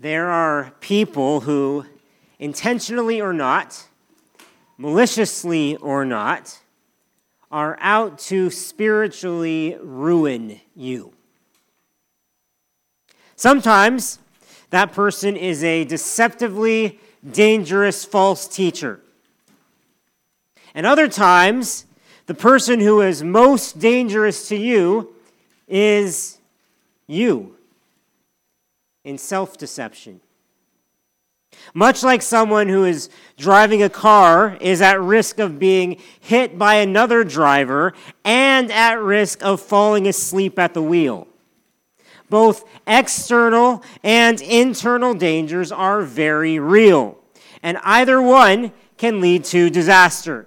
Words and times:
there 0.00 0.30
are 0.30 0.72
people 0.80 1.40
who, 1.40 1.84
intentionally 2.38 3.20
or 3.20 3.32
not, 3.32 3.88
maliciously 4.76 5.74
or 5.76 6.04
not, 6.04 6.60
are 7.50 7.76
out 7.80 8.18
to 8.18 8.48
spiritually 8.50 9.76
ruin 9.80 10.60
you. 10.76 11.12
Sometimes 13.34 14.20
that 14.70 14.92
person 14.92 15.36
is 15.36 15.64
a 15.64 15.84
deceptively 15.84 17.00
dangerous 17.28 18.04
false 18.04 18.46
teacher. 18.46 19.00
And 20.74 20.86
other 20.86 21.08
times, 21.08 21.86
the 22.26 22.34
person 22.34 22.78
who 22.78 23.00
is 23.00 23.24
most 23.24 23.80
dangerous 23.80 24.48
to 24.48 24.56
you 24.56 25.12
is 25.66 26.38
you 27.08 27.57
in 29.04 29.18
self 29.18 29.56
deception. 29.56 30.20
Much 31.74 32.02
like 32.02 32.22
someone 32.22 32.68
who 32.68 32.84
is 32.84 33.08
driving 33.36 33.82
a 33.82 33.88
car 33.88 34.56
is 34.60 34.80
at 34.80 35.00
risk 35.00 35.38
of 35.38 35.58
being 35.58 36.00
hit 36.20 36.58
by 36.58 36.74
another 36.74 37.24
driver 37.24 37.92
and 38.24 38.70
at 38.70 39.00
risk 39.00 39.42
of 39.42 39.60
falling 39.60 40.06
asleep 40.06 40.58
at 40.58 40.74
the 40.74 40.82
wheel. 40.82 41.26
Both 42.30 42.64
external 42.86 43.82
and 44.02 44.40
internal 44.40 45.14
dangers 45.14 45.72
are 45.72 46.02
very 46.02 46.58
real, 46.58 47.18
and 47.62 47.78
either 47.82 48.20
one 48.20 48.72
can 48.98 49.20
lead 49.20 49.44
to 49.44 49.70
disaster. 49.70 50.46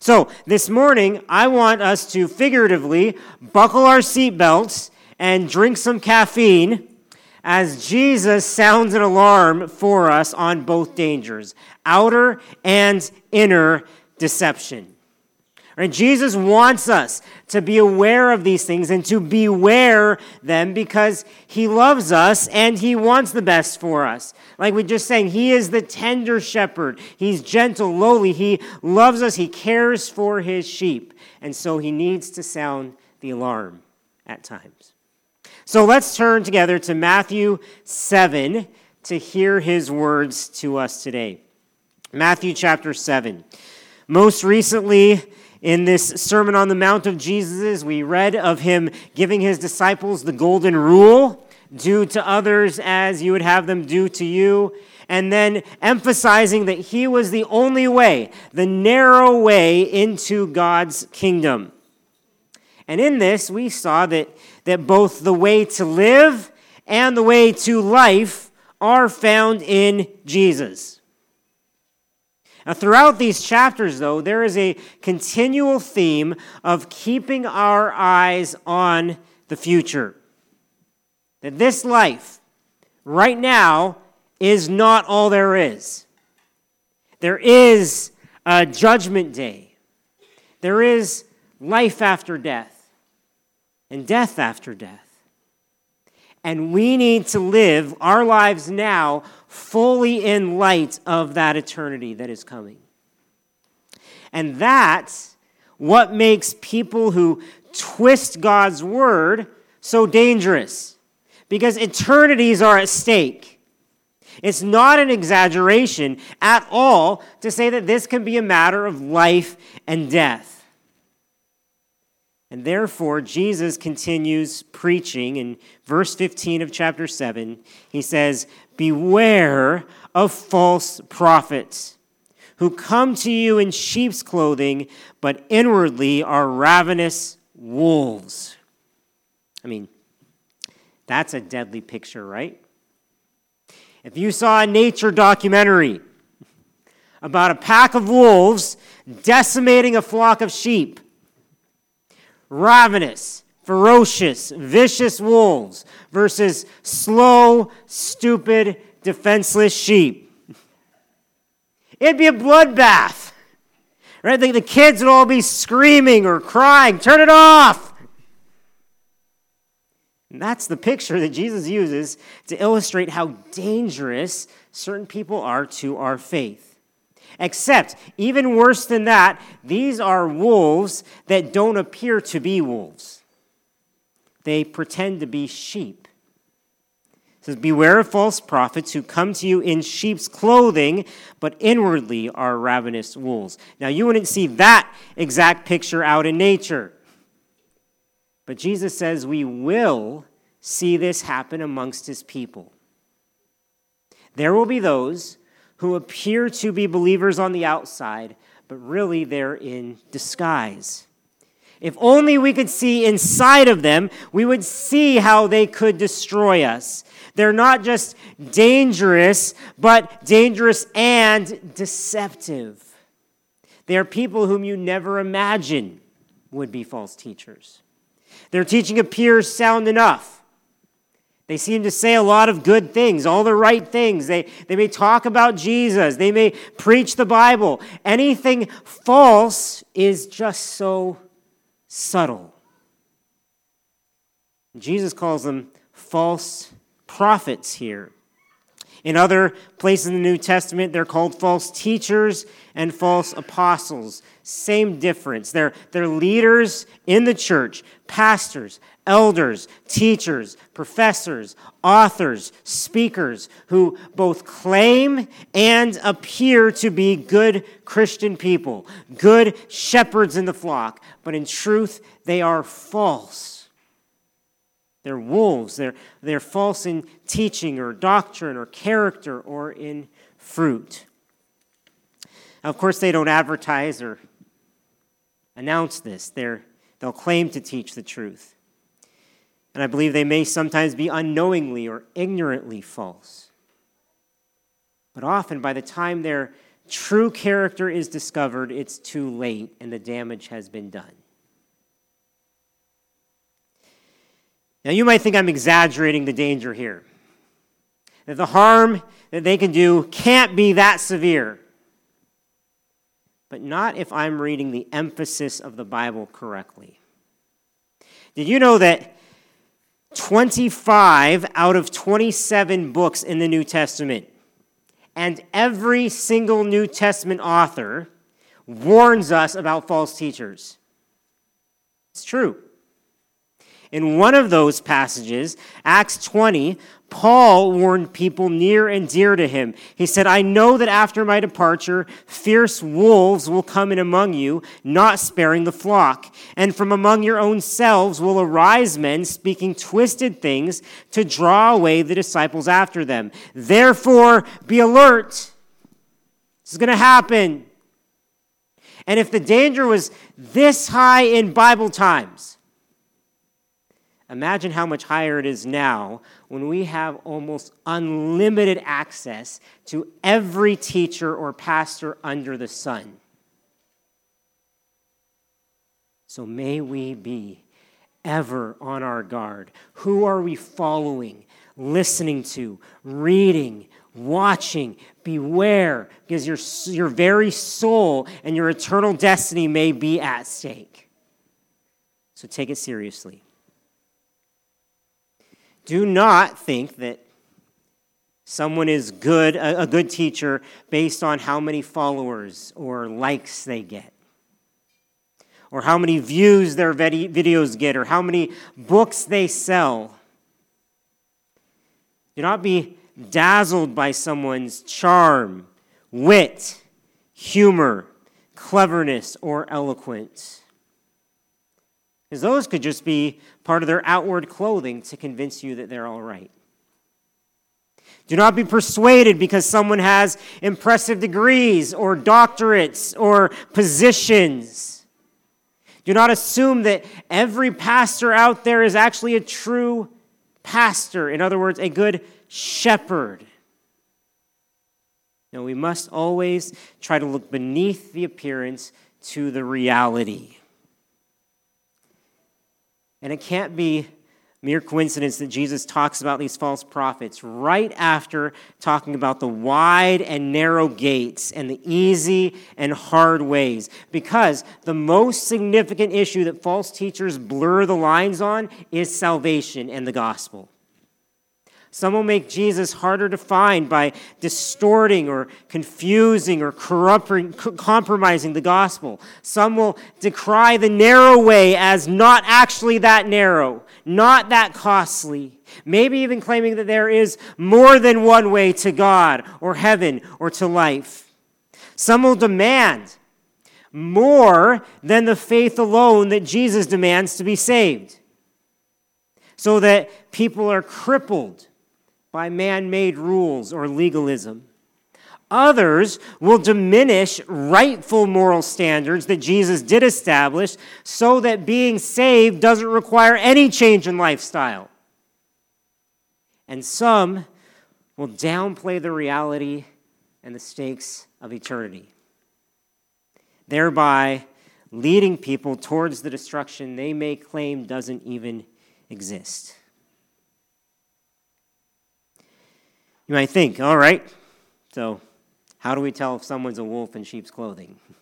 So, 0.00 0.28
this 0.46 0.70
morning, 0.70 1.22
I 1.28 1.48
want 1.48 1.82
us 1.82 2.10
to 2.12 2.28
figuratively 2.28 3.18
buckle 3.52 3.84
our 3.84 3.98
seatbelts 3.98 4.90
and 5.18 5.48
drink 5.48 5.76
some 5.76 5.98
caffeine 5.98 6.87
as 7.50 7.88
Jesus 7.88 8.44
sounds 8.44 8.92
an 8.92 9.00
alarm 9.00 9.68
for 9.68 10.10
us 10.10 10.34
on 10.34 10.66
both 10.66 10.94
dangers 10.94 11.54
outer 11.86 12.42
and 12.62 13.10
inner 13.32 13.84
deception. 14.18 14.94
Right? 15.74 15.90
Jesus 15.90 16.36
wants 16.36 16.90
us 16.90 17.22
to 17.46 17.62
be 17.62 17.78
aware 17.78 18.32
of 18.32 18.44
these 18.44 18.66
things 18.66 18.90
and 18.90 19.02
to 19.06 19.18
beware 19.18 20.18
them 20.42 20.74
because 20.74 21.24
he 21.46 21.68
loves 21.68 22.12
us 22.12 22.48
and 22.48 22.78
he 22.78 22.94
wants 22.94 23.32
the 23.32 23.40
best 23.40 23.80
for 23.80 24.06
us. 24.06 24.34
Like 24.58 24.74
we 24.74 24.82
just 24.82 25.06
saying, 25.06 25.28
he 25.28 25.52
is 25.52 25.70
the 25.70 25.80
tender 25.80 26.40
shepherd. 26.40 27.00
He's 27.16 27.40
gentle, 27.40 27.96
lowly. 27.96 28.32
He 28.32 28.60
loves 28.82 29.22
us. 29.22 29.36
He 29.36 29.48
cares 29.48 30.10
for 30.10 30.42
his 30.42 30.68
sheep. 30.68 31.14
And 31.40 31.56
so 31.56 31.78
he 31.78 31.92
needs 31.92 32.28
to 32.32 32.42
sound 32.42 32.92
the 33.20 33.30
alarm 33.30 33.80
at 34.26 34.44
times. 34.44 34.92
So 35.70 35.84
let's 35.84 36.16
turn 36.16 36.44
together 36.44 36.78
to 36.78 36.94
Matthew 36.94 37.58
7 37.84 38.66
to 39.02 39.18
hear 39.18 39.60
his 39.60 39.90
words 39.90 40.48
to 40.60 40.78
us 40.78 41.02
today. 41.02 41.42
Matthew 42.10 42.54
chapter 42.54 42.94
7. 42.94 43.44
Most 44.06 44.44
recently, 44.44 45.22
in 45.60 45.84
this 45.84 46.08
Sermon 46.08 46.54
on 46.54 46.68
the 46.68 46.74
Mount 46.74 47.06
of 47.06 47.18
Jesus, 47.18 47.84
we 47.84 48.02
read 48.02 48.34
of 48.34 48.60
him 48.60 48.88
giving 49.14 49.42
his 49.42 49.58
disciples 49.58 50.24
the 50.24 50.32
golden 50.32 50.74
rule 50.74 51.46
do 51.76 52.06
to 52.06 52.26
others 52.26 52.80
as 52.82 53.22
you 53.22 53.32
would 53.32 53.42
have 53.42 53.66
them 53.66 53.84
do 53.84 54.08
to 54.08 54.24
you. 54.24 54.74
And 55.06 55.30
then 55.30 55.62
emphasizing 55.82 56.64
that 56.64 56.78
he 56.78 57.06
was 57.06 57.30
the 57.30 57.44
only 57.44 57.86
way, 57.86 58.30
the 58.54 58.64
narrow 58.64 59.38
way 59.38 59.82
into 59.82 60.46
God's 60.46 61.06
kingdom. 61.12 61.72
And 62.88 63.02
in 63.02 63.18
this, 63.18 63.50
we 63.50 63.68
saw 63.68 64.06
that 64.06 64.34
that 64.68 64.86
both 64.86 65.20
the 65.20 65.32
way 65.32 65.64
to 65.64 65.82
live 65.82 66.52
and 66.86 67.16
the 67.16 67.22
way 67.22 67.50
to 67.52 67.80
life 67.80 68.50
are 68.82 69.08
found 69.08 69.62
in 69.62 70.06
Jesus. 70.26 71.00
Now, 72.66 72.74
throughout 72.74 73.18
these 73.18 73.42
chapters, 73.42 73.98
though, 73.98 74.20
there 74.20 74.44
is 74.44 74.58
a 74.58 74.76
continual 75.00 75.80
theme 75.80 76.34
of 76.62 76.90
keeping 76.90 77.46
our 77.46 77.92
eyes 77.94 78.56
on 78.66 79.16
the 79.48 79.56
future. 79.56 80.14
That 81.40 81.56
this 81.56 81.82
life, 81.82 82.38
right 83.06 83.38
now, 83.38 83.96
is 84.38 84.68
not 84.68 85.06
all 85.06 85.30
there 85.30 85.56
is. 85.56 86.04
There 87.20 87.38
is 87.38 88.12
a 88.44 88.66
judgment 88.66 89.32
day, 89.32 89.76
there 90.60 90.82
is 90.82 91.24
life 91.58 92.02
after 92.02 92.36
death 92.36 92.77
and 93.90 94.06
death 94.06 94.38
after 94.38 94.74
death. 94.74 95.08
And 96.44 96.72
we 96.72 96.96
need 96.96 97.26
to 97.28 97.40
live 97.40 97.94
our 98.00 98.24
lives 98.24 98.70
now 98.70 99.22
fully 99.48 100.24
in 100.24 100.58
light 100.58 101.00
of 101.06 101.34
that 101.34 101.56
eternity 101.56 102.14
that 102.14 102.30
is 102.30 102.44
coming. 102.44 102.78
And 104.32 104.56
that's 104.56 105.36
what 105.78 106.12
makes 106.12 106.54
people 106.60 107.12
who 107.12 107.42
twist 107.72 108.40
God's 108.40 108.82
word 108.82 109.46
so 109.80 110.06
dangerous. 110.06 110.96
Because 111.48 111.76
eternities 111.76 112.60
are 112.60 112.78
at 112.78 112.88
stake. 112.88 113.58
It's 114.42 114.62
not 114.62 114.98
an 114.98 115.10
exaggeration 115.10 116.18
at 116.40 116.66
all 116.70 117.22
to 117.40 117.50
say 117.50 117.70
that 117.70 117.86
this 117.86 118.06
can 118.06 118.22
be 118.24 118.36
a 118.36 118.42
matter 118.42 118.86
of 118.86 119.00
life 119.00 119.56
and 119.86 120.10
death. 120.10 120.57
And 122.50 122.64
therefore, 122.64 123.20
Jesus 123.20 123.76
continues 123.76 124.62
preaching 124.62 125.36
in 125.36 125.58
verse 125.84 126.14
15 126.14 126.62
of 126.62 126.72
chapter 126.72 127.06
7. 127.06 127.58
He 127.90 128.00
says, 128.00 128.46
Beware 128.76 129.84
of 130.14 130.32
false 130.32 131.00
prophets 131.08 131.98
who 132.56 132.70
come 132.70 133.14
to 133.16 133.30
you 133.30 133.58
in 133.58 133.70
sheep's 133.70 134.22
clothing, 134.22 134.86
but 135.20 135.44
inwardly 135.48 136.22
are 136.22 136.48
ravenous 136.48 137.36
wolves. 137.54 138.56
I 139.62 139.68
mean, 139.68 139.88
that's 141.06 141.34
a 141.34 141.40
deadly 141.40 141.80
picture, 141.80 142.26
right? 142.26 142.60
If 144.04 144.16
you 144.16 144.32
saw 144.32 144.62
a 144.62 144.66
nature 144.66 145.10
documentary 145.10 146.00
about 147.20 147.50
a 147.50 147.54
pack 147.54 147.94
of 147.94 148.08
wolves 148.08 148.76
decimating 149.22 149.96
a 149.96 150.02
flock 150.02 150.40
of 150.40 150.50
sheep, 150.50 151.00
ravenous, 152.48 153.44
ferocious, 153.64 154.50
vicious 154.50 155.20
wolves 155.20 155.84
versus 156.10 156.66
slow, 156.82 157.70
stupid, 157.86 158.78
defenseless 159.02 159.74
sheep. 159.74 160.32
It'd 162.00 162.18
be 162.18 162.26
a 162.26 162.32
bloodbath. 162.32 163.32
Right? 164.22 164.38
The, 164.38 164.52
the 164.52 164.60
kids 164.60 165.02
would 165.02 165.10
all 165.10 165.26
be 165.26 165.40
screaming 165.40 166.26
or 166.26 166.40
crying, 166.40 166.98
turn 166.98 167.20
it 167.20 167.28
off. 167.28 167.92
And 170.30 170.42
that's 170.42 170.66
the 170.66 170.76
picture 170.76 171.18
that 171.20 171.30
Jesus 171.30 171.68
uses 171.68 172.18
to 172.48 172.62
illustrate 172.62 173.10
how 173.10 173.28
dangerous 173.52 174.46
certain 174.72 175.06
people 175.06 175.40
are 175.40 175.64
to 175.66 175.96
our 175.96 176.18
faith. 176.18 176.67
Except, 177.38 177.94
even 178.16 178.56
worse 178.56 178.84
than 178.84 179.04
that, 179.04 179.40
these 179.62 180.00
are 180.00 180.26
wolves 180.26 181.04
that 181.26 181.52
don't 181.52 181.76
appear 181.76 182.20
to 182.20 182.40
be 182.40 182.60
wolves. 182.60 183.22
They 184.42 184.64
pretend 184.64 185.20
to 185.20 185.26
be 185.26 185.46
sheep. 185.46 186.08
It 187.38 187.44
says, 187.44 187.56
Beware 187.56 188.00
of 188.00 188.08
false 188.08 188.40
prophets 188.40 188.92
who 188.92 189.02
come 189.02 189.32
to 189.34 189.46
you 189.46 189.60
in 189.60 189.82
sheep's 189.82 190.26
clothing, 190.26 191.04
but 191.38 191.54
inwardly 191.60 192.28
are 192.30 192.58
ravenous 192.58 193.16
wolves. 193.16 193.56
Now, 193.78 193.88
you 193.88 194.06
wouldn't 194.06 194.28
see 194.28 194.48
that 194.48 194.92
exact 195.16 195.66
picture 195.66 196.02
out 196.02 196.26
in 196.26 196.36
nature. 196.36 196.92
But 198.46 198.56
Jesus 198.56 198.96
says 198.96 199.26
we 199.26 199.44
will 199.44 200.24
see 200.60 200.96
this 200.96 201.22
happen 201.22 201.60
amongst 201.60 202.06
his 202.06 202.22
people. 202.22 202.72
There 204.34 204.54
will 204.54 204.66
be 204.66 204.78
those 204.78 205.37
who 205.78 205.94
appear 205.94 206.48
to 206.48 206.72
be 206.72 206.86
believers 206.86 207.38
on 207.38 207.52
the 207.52 207.64
outside, 207.64 208.36
but 208.68 208.76
really 208.76 209.24
they're 209.24 209.54
in 209.54 209.98
disguise. 210.10 211.06
If 211.80 211.96
only 211.98 212.36
we 212.38 212.52
could 212.52 212.68
see 212.68 213.06
inside 213.06 213.68
of 213.68 213.82
them, 213.82 214.10
we 214.32 214.44
would 214.44 214.64
see 214.64 215.18
how 215.18 215.46
they 215.46 215.66
could 215.66 215.96
destroy 215.96 216.64
us. 216.64 217.04
They're 217.34 217.52
not 217.52 217.84
just 217.84 218.16
dangerous, 218.50 219.54
but 219.78 220.24
dangerous 220.24 220.86
and 220.94 221.74
deceptive. 221.74 222.84
They 223.86 223.96
are 223.96 224.04
people 224.04 224.46
whom 224.46 224.64
you 224.64 224.76
never 224.76 225.20
imagine 225.20 226.00
would 226.50 226.72
be 226.72 226.82
false 226.82 227.14
teachers. 227.14 227.80
Their 228.50 228.64
teaching 228.64 228.98
appears 228.98 229.52
sound 229.52 229.86
enough 229.86 230.37
they 231.48 231.56
seem 231.56 231.82
to 231.82 231.90
say 231.90 232.14
a 232.14 232.22
lot 232.22 232.50
of 232.50 232.62
good 232.62 232.92
things, 232.92 233.24
all 233.24 233.42
the 233.42 233.54
right 233.54 233.86
things. 233.86 234.26
They, 234.26 234.46
they 234.68 234.76
may 234.76 234.86
talk 234.86 235.24
about 235.24 235.56
Jesus. 235.56 236.16
They 236.16 236.30
may 236.30 236.50
preach 236.76 237.16
the 237.16 237.24
Bible. 237.24 237.80
Anything 238.04 238.66
false 238.84 239.82
is 239.94 240.26
just 240.26 240.60
so 240.60 241.16
subtle. 241.88 242.54
Jesus 244.76 245.14
calls 245.14 245.42
them 245.42 245.68
false 245.92 246.70
prophets 247.06 247.74
here. 247.74 248.12
In 249.04 249.16
other 249.16 249.54
places 249.78 250.08
in 250.08 250.14
the 250.14 250.20
New 250.20 250.36
Testament, 250.36 250.92
they're 250.92 251.06
called 251.06 251.38
false 251.38 251.70
teachers 251.70 252.44
and 252.74 252.92
false 252.92 253.32
apostles. 253.32 254.22
Same 254.42 254.98
difference. 254.98 255.52
They're, 255.52 255.72
they're 255.92 256.08
leaders 256.08 256.84
in 257.06 257.24
the 257.24 257.32
church, 257.32 257.82
pastors, 258.06 258.80
elders, 259.08 259.66
teachers, 259.88 260.56
professors, 260.74 261.56
authors, 261.82 262.52
speakers 262.62 263.48
who 263.66 263.98
both 264.14 264.44
claim 264.44 265.26
and 265.54 265.98
appear 266.04 266.70
to 266.70 266.90
be 266.90 267.16
good 267.16 267.64
Christian 267.84 268.36
people, 268.36 268.86
good 269.16 269.56
shepherds 269.68 270.36
in 270.36 270.44
the 270.44 270.54
flock, 270.54 271.02
but 271.24 271.34
in 271.34 271.44
truth, 271.44 272.00
they 272.26 272.42
are 272.42 272.62
false. 272.62 273.68
They're 275.02 275.18
wolves. 275.18 275.76
They're, 275.76 275.94
they're 276.22 276.38
false 276.38 276.84
in 276.84 277.06
teaching 277.26 277.78
or 277.78 277.94
doctrine 277.94 278.58
or 278.58 278.66
character 278.66 279.40
or 279.40 279.72
in 279.72 280.08
fruit. 280.36 281.06
Now, 282.62 282.70
of 282.70 282.76
course, 282.76 282.98
they 282.98 283.10
don't 283.10 283.28
advertise 283.28 284.02
or 284.02 284.18
announce 285.56 286.00
this. 286.00 286.28
They're, 286.28 286.62
they'll 286.98 287.12
claim 287.12 287.48
to 287.50 287.60
teach 287.60 287.94
the 287.94 288.02
truth. 288.02 288.54
And 289.78 289.84
I 289.84 289.86
believe 289.86 290.12
they 290.12 290.24
may 290.24 290.42
sometimes 290.42 290.96
be 290.96 291.06
unknowingly 291.06 291.86
or 291.86 292.02
ignorantly 292.16 292.80
false. 292.80 293.52
But 295.14 295.22
often, 295.22 295.60
by 295.60 295.72
the 295.72 295.82
time 295.82 296.22
their 296.22 296.52
true 296.88 297.30
character 297.30 297.88
is 297.88 298.08
discovered, 298.08 298.72
it's 298.72 298.98
too 298.98 299.30
late 299.30 299.70
and 299.80 299.92
the 299.92 300.00
damage 300.00 300.48
has 300.48 300.68
been 300.68 300.90
done. 300.90 301.12
Now, 304.84 304.90
you 304.90 305.04
might 305.04 305.22
think 305.22 305.36
I'm 305.36 305.48
exaggerating 305.48 306.24
the 306.24 306.32
danger 306.32 306.74
here. 306.74 307.04
That 308.26 308.36
the 308.36 308.46
harm 308.46 309.00
that 309.30 309.44
they 309.44 309.56
can 309.56 309.70
do 309.70 310.08
can't 310.10 310.56
be 310.56 310.72
that 310.72 310.98
severe. 310.98 311.60
But 313.48 313.62
not 313.62 313.96
if 313.96 314.12
I'm 314.12 314.42
reading 314.42 314.72
the 314.72 314.88
emphasis 314.92 315.60
of 315.60 315.76
the 315.76 315.84
Bible 315.84 316.28
correctly. 316.32 316.98
Did 318.34 318.48
you 318.48 318.58
know 318.58 318.78
that 318.78 319.14
25 320.14 321.46
out 321.54 321.76
of 321.76 321.90
27 321.90 322.92
books 322.92 323.22
in 323.22 323.38
the 323.38 323.48
New 323.48 323.64
Testament, 323.64 324.28
and 325.14 325.40
every 325.52 326.08
single 326.08 326.64
New 326.64 326.86
Testament 326.86 327.40
author 327.40 328.08
warns 328.66 329.32
us 329.32 329.54
about 329.54 329.88
false 329.88 330.16
teachers? 330.16 330.78
It's 332.12 332.24
true. 332.24 332.56
In 333.90 334.18
one 334.18 334.34
of 334.34 334.50
those 334.50 334.80
passages, 334.80 335.56
Acts 335.84 336.22
20, 336.22 336.78
Paul 337.10 337.72
warned 337.72 338.12
people 338.12 338.50
near 338.50 338.86
and 338.86 339.08
dear 339.08 339.34
to 339.34 339.48
him. 339.48 339.74
He 339.94 340.04
said, 340.04 340.26
I 340.26 340.42
know 340.42 340.76
that 340.76 340.88
after 340.88 341.24
my 341.24 341.40
departure, 341.40 342.06
fierce 342.26 342.82
wolves 342.82 343.48
will 343.48 343.62
come 343.62 343.92
in 343.92 343.98
among 343.98 344.34
you, 344.34 344.62
not 344.84 345.18
sparing 345.18 345.64
the 345.64 345.72
flock. 345.72 346.34
And 346.54 346.76
from 346.76 346.92
among 346.92 347.22
your 347.22 347.38
own 347.38 347.62
selves 347.62 348.20
will 348.20 348.38
arise 348.38 348.98
men 348.98 349.24
speaking 349.24 349.74
twisted 349.74 350.42
things 350.42 350.82
to 351.12 351.24
draw 351.24 351.72
away 351.72 352.02
the 352.02 352.14
disciples 352.14 352.68
after 352.68 353.06
them. 353.06 353.32
Therefore, 353.54 354.44
be 354.66 354.80
alert. 354.80 355.30
This 355.30 356.72
is 356.72 356.78
going 356.78 356.90
to 356.90 356.96
happen. 356.96 357.64
And 359.06 359.18
if 359.18 359.30
the 359.30 359.40
danger 359.40 359.86
was 359.86 360.10
this 360.36 360.88
high 360.88 361.22
in 361.22 361.54
Bible 361.54 361.88
times, 361.88 362.57
Imagine 364.30 364.72
how 364.72 364.84
much 364.84 365.04
higher 365.04 365.38
it 365.38 365.46
is 365.46 365.64
now 365.64 366.20
when 366.48 366.68
we 366.68 366.84
have 366.84 367.16
almost 367.24 367.72
unlimited 367.86 368.80
access 368.84 369.58
to 369.86 370.06
every 370.22 370.76
teacher 370.76 371.34
or 371.34 371.52
pastor 371.54 372.18
under 372.22 372.58
the 372.58 372.68
sun. 372.68 373.16
So 376.26 376.44
may 376.44 376.82
we 376.82 377.14
be 377.14 377.64
ever 378.22 378.76
on 378.82 379.02
our 379.02 379.22
guard. 379.22 379.72
Who 379.94 380.24
are 380.24 380.42
we 380.42 380.56
following, 380.56 381.46
listening 381.78 382.42
to, 382.42 382.78
reading, 383.02 383.88
watching? 384.14 384.96
Beware, 385.24 386.10
because 386.26 386.46
your, 386.46 386.58
your 386.94 387.08
very 387.08 387.50
soul 387.50 388.28
and 388.44 388.54
your 388.54 388.68
eternal 388.68 389.14
destiny 389.14 389.68
may 389.68 389.92
be 389.92 390.20
at 390.20 390.46
stake. 390.46 391.08
So 392.34 392.46
take 392.46 392.68
it 392.68 392.76
seriously. 392.76 393.42
Do 395.88 396.04
not 396.04 396.58
think 396.58 396.96
that 396.96 397.18
someone 398.44 398.90
is 398.90 399.10
good, 399.10 399.56
a, 399.56 399.86
good 399.86 400.10
teacher, 400.10 400.60
based 400.90 401.24
on 401.24 401.38
how 401.38 401.60
many 401.60 401.80
followers 401.80 402.74
or 402.76 403.08
likes 403.08 403.64
they 403.64 403.80
get, 403.80 404.12
or 405.70 405.80
how 405.80 405.96
many 405.96 406.18
views 406.18 406.76
their 406.76 406.92
videos 406.92 407.78
get, 407.78 407.96
or 407.96 408.04
how 408.04 408.20
many 408.20 408.52
books 408.76 409.24
they 409.24 409.46
sell. 409.46 410.14
Do 412.36 412.42
not 412.42 412.62
be 412.62 412.98
dazzled 413.30 413.94
by 413.94 414.10
someone's 414.10 414.82
charm, 414.82 415.68
wit, 416.10 416.82
humor, 417.32 418.04
cleverness, 418.54 419.38
or 419.40 419.64
eloquence. 419.72 420.60
Because 422.28 422.42
those 422.42 422.66
could 422.66 422.82
just 422.82 423.06
be 423.06 423.40
part 423.68 423.82
of 423.82 423.86
their 423.86 424.00
outward 424.06 424.48
clothing 424.48 425.02
to 425.02 425.14
convince 425.14 425.62
you 425.62 425.74
that 425.74 425.90
they're 425.90 426.06
all 426.06 426.22
right. 426.22 426.50
Do 428.26 428.34
not 428.34 428.56
be 428.56 428.64
persuaded 428.64 429.38
because 429.38 429.66
someone 429.66 429.98
has 429.98 430.38
impressive 430.62 431.20
degrees 431.20 431.92
or 431.92 432.16
doctorates 432.16 433.14
or 433.20 433.50
positions. 433.74 435.04
Do 436.06 436.14
not 436.14 436.30
assume 436.30 436.84
that 436.84 437.04
every 437.28 437.70
pastor 437.70 438.32
out 438.32 438.64
there 438.64 438.82
is 438.82 438.96
actually 438.96 439.34
a 439.34 439.40
true 439.40 440.08
pastor. 440.62 441.28
In 441.28 441.42
other 441.42 441.58
words, 441.58 441.78
a 441.78 441.90
good 441.90 442.22
shepherd. 442.48 443.44
No, 445.52 445.62
we 445.62 445.74
must 445.74 446.10
always 446.10 446.72
try 447.02 447.18
to 447.18 447.26
look 447.26 447.50
beneath 447.50 448.14
the 448.14 448.24
appearance 448.24 448.92
to 449.24 449.50
the 449.50 449.62
reality. 449.62 450.57
And 453.22 453.32
it 453.32 453.40
can't 453.40 453.74
be 453.76 454.06
mere 454.60 454.80
coincidence 454.80 455.38
that 455.38 455.46
Jesus 455.46 455.84
talks 455.84 456.20
about 456.20 456.40
these 456.40 456.56
false 456.56 456.82
prophets 456.82 457.44
right 457.44 457.92
after 457.96 458.52
talking 458.80 459.14
about 459.14 459.38
the 459.38 459.46
wide 459.46 460.20
and 460.20 460.52
narrow 460.52 460.88
gates 460.88 461.52
and 461.52 461.70
the 461.70 461.80
easy 461.84 462.56
and 462.76 462.92
hard 462.92 463.40
ways. 463.40 463.88
Because 464.10 464.64
the 464.82 464.94
most 464.94 465.46
significant 465.46 466.12
issue 466.12 466.44
that 466.44 466.60
false 466.60 466.90
teachers 466.90 467.38
blur 467.38 467.86
the 467.86 467.96
lines 467.96 468.40
on 468.40 468.68
is 468.90 469.16
salvation 469.16 469.88
and 469.88 470.06
the 470.06 470.12
gospel. 470.12 470.68
Some 471.90 472.12
will 472.12 472.22
make 472.22 472.48
Jesus 472.48 472.92
harder 472.92 473.28
to 473.28 473.38
find 473.38 473.88
by 473.88 474.12
distorting 474.40 475.28
or 475.28 475.48
confusing 475.68 476.60
or 476.60 476.70
corrupting, 476.70 477.54
compromising 477.54 478.52
the 478.52 478.60
gospel. 478.60 479.20
Some 479.42 479.74
will 479.76 479.98
decry 480.20 480.76
the 480.76 480.90
narrow 480.90 481.38
way 481.38 481.74
as 481.76 482.06
not 482.06 482.44
actually 482.46 482.98
that 482.98 483.26
narrow, 483.26 483.82
not 484.04 484.50
that 484.50 484.74
costly. 484.74 485.58
Maybe 485.84 486.18
even 486.18 486.40
claiming 486.40 486.76
that 486.76 486.86
there 486.86 487.08
is 487.08 487.38
more 487.56 487.98
than 487.98 488.22
one 488.22 488.50
way 488.50 488.72
to 488.74 488.92
God 488.92 489.44
or 489.60 489.74
heaven 489.74 490.20
or 490.38 490.50
to 490.52 490.66
life. 490.66 491.32
Some 491.96 492.22
will 492.22 492.36
demand 492.36 493.16
more 493.92 494.84
than 495.02 495.24
the 495.24 495.36
faith 495.36 495.78
alone 495.78 496.28
that 496.28 496.44
Jesus 496.44 496.86
demands 496.86 497.36
to 497.36 497.44
be 497.44 497.56
saved. 497.56 498.18
So 499.56 499.80
that 499.80 500.30
people 500.30 500.70
are 500.70 500.82
crippled 500.82 501.66
by 502.32 502.48
man 502.48 502.90
made 502.90 503.16
rules 503.16 503.72
or 503.72 503.88
legalism. 503.88 504.64
Others 505.50 506.18
will 506.40 506.58
diminish 506.58 507.40
rightful 507.46 508.26
moral 508.26 508.60
standards 508.60 509.26
that 509.26 509.38
Jesus 509.38 509.80
did 509.80 510.02
establish 510.02 510.76
so 511.04 511.40
that 511.40 511.64
being 511.64 511.98
saved 511.98 512.60
doesn't 512.60 512.86
require 512.86 513.34
any 513.34 513.70
change 513.70 514.06
in 514.06 514.18
lifestyle. 514.18 514.90
And 516.66 516.84
some 516.84 517.46
will 518.18 518.28
downplay 518.28 519.00
the 519.00 519.12
reality 519.12 519.84
and 520.42 520.54
the 520.54 520.58
stakes 520.58 521.26
of 521.40 521.52
eternity, 521.52 522.10
thereby 523.66 524.44
leading 524.90 525.38
people 525.38 525.76
towards 525.76 526.20
the 526.20 526.28
destruction 526.28 526.96
they 526.96 527.14
may 527.14 527.36
claim 527.36 527.84
doesn't 527.84 528.22
even 528.24 528.66
exist. 529.08 529.77
You 533.28 533.34
might 533.34 533.50
think, 533.50 533.78
all 533.78 533.96
right, 533.96 534.26
so 534.92 535.20
how 535.78 535.94
do 535.94 536.00
we 536.00 536.10
tell 536.10 536.36
if 536.36 536.44
someone's 536.44 536.78
a 536.78 536.84
wolf 536.84 537.14
in 537.14 537.24
sheep's 537.24 537.50
clothing? 537.50 537.96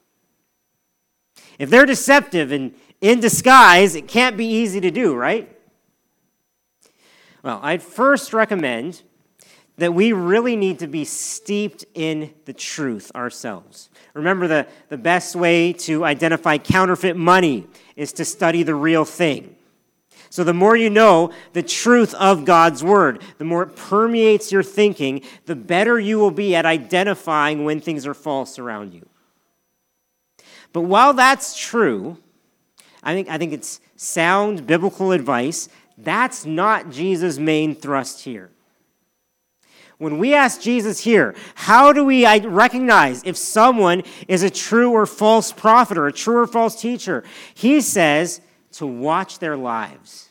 If 1.59 1.71
they're 1.71 1.87
deceptive 1.87 2.53
and 2.53 2.75
in 3.01 3.21
disguise, 3.21 3.95
it 3.95 4.09
can't 4.09 4.37
be 4.37 4.47
easy 4.47 4.79
to 4.81 4.91
do, 4.91 5.15
right? 5.15 5.49
Well, 7.43 7.61
I'd 7.63 7.83
first 7.83 8.35
recommend 8.35 9.03
that 9.79 9.95
we 9.95 10.13
really 10.13 10.57
need 10.57 10.81
to 10.81 10.87
be 10.87 11.05
steeped 11.05 11.85
in 11.95 12.35
the 12.45 12.53
truth 12.53 13.11
ourselves. 13.15 13.89
Remember, 14.13 14.47
the, 14.47 14.67
the 14.89 14.99
best 14.99 15.35
way 15.35 15.73
to 15.75 16.05
identify 16.05 16.59
counterfeit 16.59 17.17
money 17.17 17.67
is 17.97 18.13
to 18.15 18.25
study 18.25 18.63
the 18.63 18.75
real 18.75 19.05
thing. 19.05 19.57
So, 20.31 20.45
the 20.45 20.55
more 20.55 20.77
you 20.77 20.91
know 20.91 21.33
the 21.53 21.63
truth 21.63 22.15
of 22.15 22.45
God's 22.45 22.83
word, 22.83 23.23
the 23.39 23.45
more 23.45 23.63
it 23.63 23.77
permeates 23.77 24.53
your 24.53 24.63
thinking, 24.63 25.23
the 25.47 25.57
better 25.57 25.99
you 25.99 26.19
will 26.19 26.31
be 26.31 26.55
at 26.55 26.67
identifying 26.67 27.65
when 27.65 27.81
things 27.81 28.07
are 28.07 28.15
false 28.15 28.59
around 28.59 28.93
you. 28.95 29.07
But 30.73 30.83
while 30.83 31.15
that's 31.15 31.57
true, 31.57 32.19
I 33.03 33.15
think, 33.15 33.29
I 33.29 33.39
think 33.39 33.53
it's 33.53 33.81
sound 33.97 34.67
biblical 34.67 35.13
advice. 35.13 35.69
That's 35.97 36.45
not 36.45 36.91
Jesus' 36.91 37.39
main 37.39 37.75
thrust 37.75 38.25
here. 38.25 38.51
When 39.99 40.19
we 40.19 40.35
ask 40.35 40.61
Jesus 40.61 41.01
here, 41.01 41.35
how 41.55 41.93
do 41.93 42.05
we 42.05 42.27
recognize 42.41 43.23
if 43.25 43.37
someone 43.37 44.03
is 44.29 44.43
a 44.43 44.51
true 44.51 44.91
or 44.91 45.07
false 45.07 45.53
prophet 45.53 45.97
or 45.97 46.07
a 46.07 46.13
true 46.13 46.37
or 46.37 46.47
false 46.47 46.79
teacher? 46.79 47.25
He 47.55 47.81
says 47.81 48.43
to 48.77 48.87
watch 48.87 49.39
their 49.39 49.57
lives. 49.57 50.29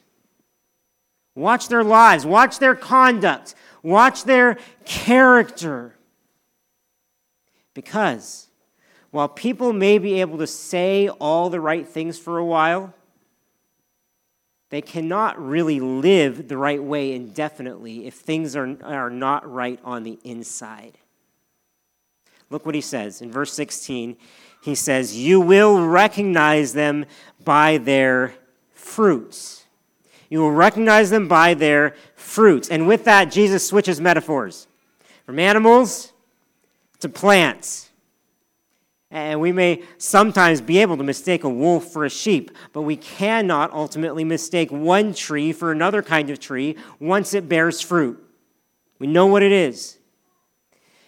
Watch 1.35 1.67
their 1.67 1.83
lives, 1.83 2.25
watch 2.25 2.59
their 2.59 2.75
conduct, 2.75 3.55
watch 3.83 4.23
their 4.23 4.57
character. 4.85 5.95
Because 7.73 8.47
while 9.11 9.27
people 9.27 9.73
may 9.73 9.97
be 9.97 10.21
able 10.21 10.37
to 10.37 10.47
say 10.47 11.09
all 11.09 11.49
the 11.49 11.59
right 11.59 11.87
things 11.87 12.17
for 12.17 12.37
a 12.37 12.45
while, 12.45 12.93
they 14.69 14.81
cannot 14.81 15.41
really 15.41 15.79
live 15.79 16.47
the 16.47 16.57
right 16.57 16.81
way 16.81 17.13
indefinitely 17.13 18.07
if 18.07 18.15
things 18.15 18.55
are, 18.55 18.77
are 18.83 19.09
not 19.09 19.49
right 19.49 19.79
on 19.83 20.03
the 20.03 20.19
inside. 20.23 20.97
Look 22.49 22.65
what 22.65 22.75
he 22.75 22.81
says 22.81 23.21
in 23.21 23.31
verse 23.31 23.53
16. 23.53 24.17
He 24.65 24.73
says, 24.73 25.15
You 25.15 25.39
will 25.39 25.85
recognize 25.85 26.73
them 26.73 27.05
by 27.43 27.77
their 27.77 28.33
fruits. 28.73 29.65
You 30.27 30.39
will 30.39 30.53
recognize 30.53 31.11
them 31.11 31.27
by 31.27 31.53
their 31.53 31.95
fruits. 32.15 32.69
And 32.69 32.87
with 32.87 33.03
that, 33.03 33.25
Jesus 33.25 33.67
switches 33.67 34.01
metaphors 34.01 34.65
from 35.27 35.37
animals 35.37 36.13
to 36.99 37.07
plants. 37.07 37.91
And 39.11 39.39
we 39.39 39.51
may 39.51 39.83
sometimes 39.99 40.61
be 40.61 40.79
able 40.79 40.97
to 40.97 41.03
mistake 41.03 41.43
a 41.43 41.49
wolf 41.49 41.91
for 41.91 42.03
a 42.03 42.09
sheep, 42.09 42.49
but 42.73 42.81
we 42.81 42.95
cannot 42.95 43.71
ultimately 43.71 44.23
mistake 44.23 44.71
one 44.71 45.13
tree 45.13 45.53
for 45.53 45.71
another 45.71 46.01
kind 46.01 46.31
of 46.31 46.39
tree 46.39 46.75
once 46.99 47.35
it 47.35 47.47
bears 47.47 47.81
fruit. 47.81 48.19
We 48.97 49.05
know 49.05 49.27
what 49.27 49.43
it 49.43 49.51
is. 49.51 49.99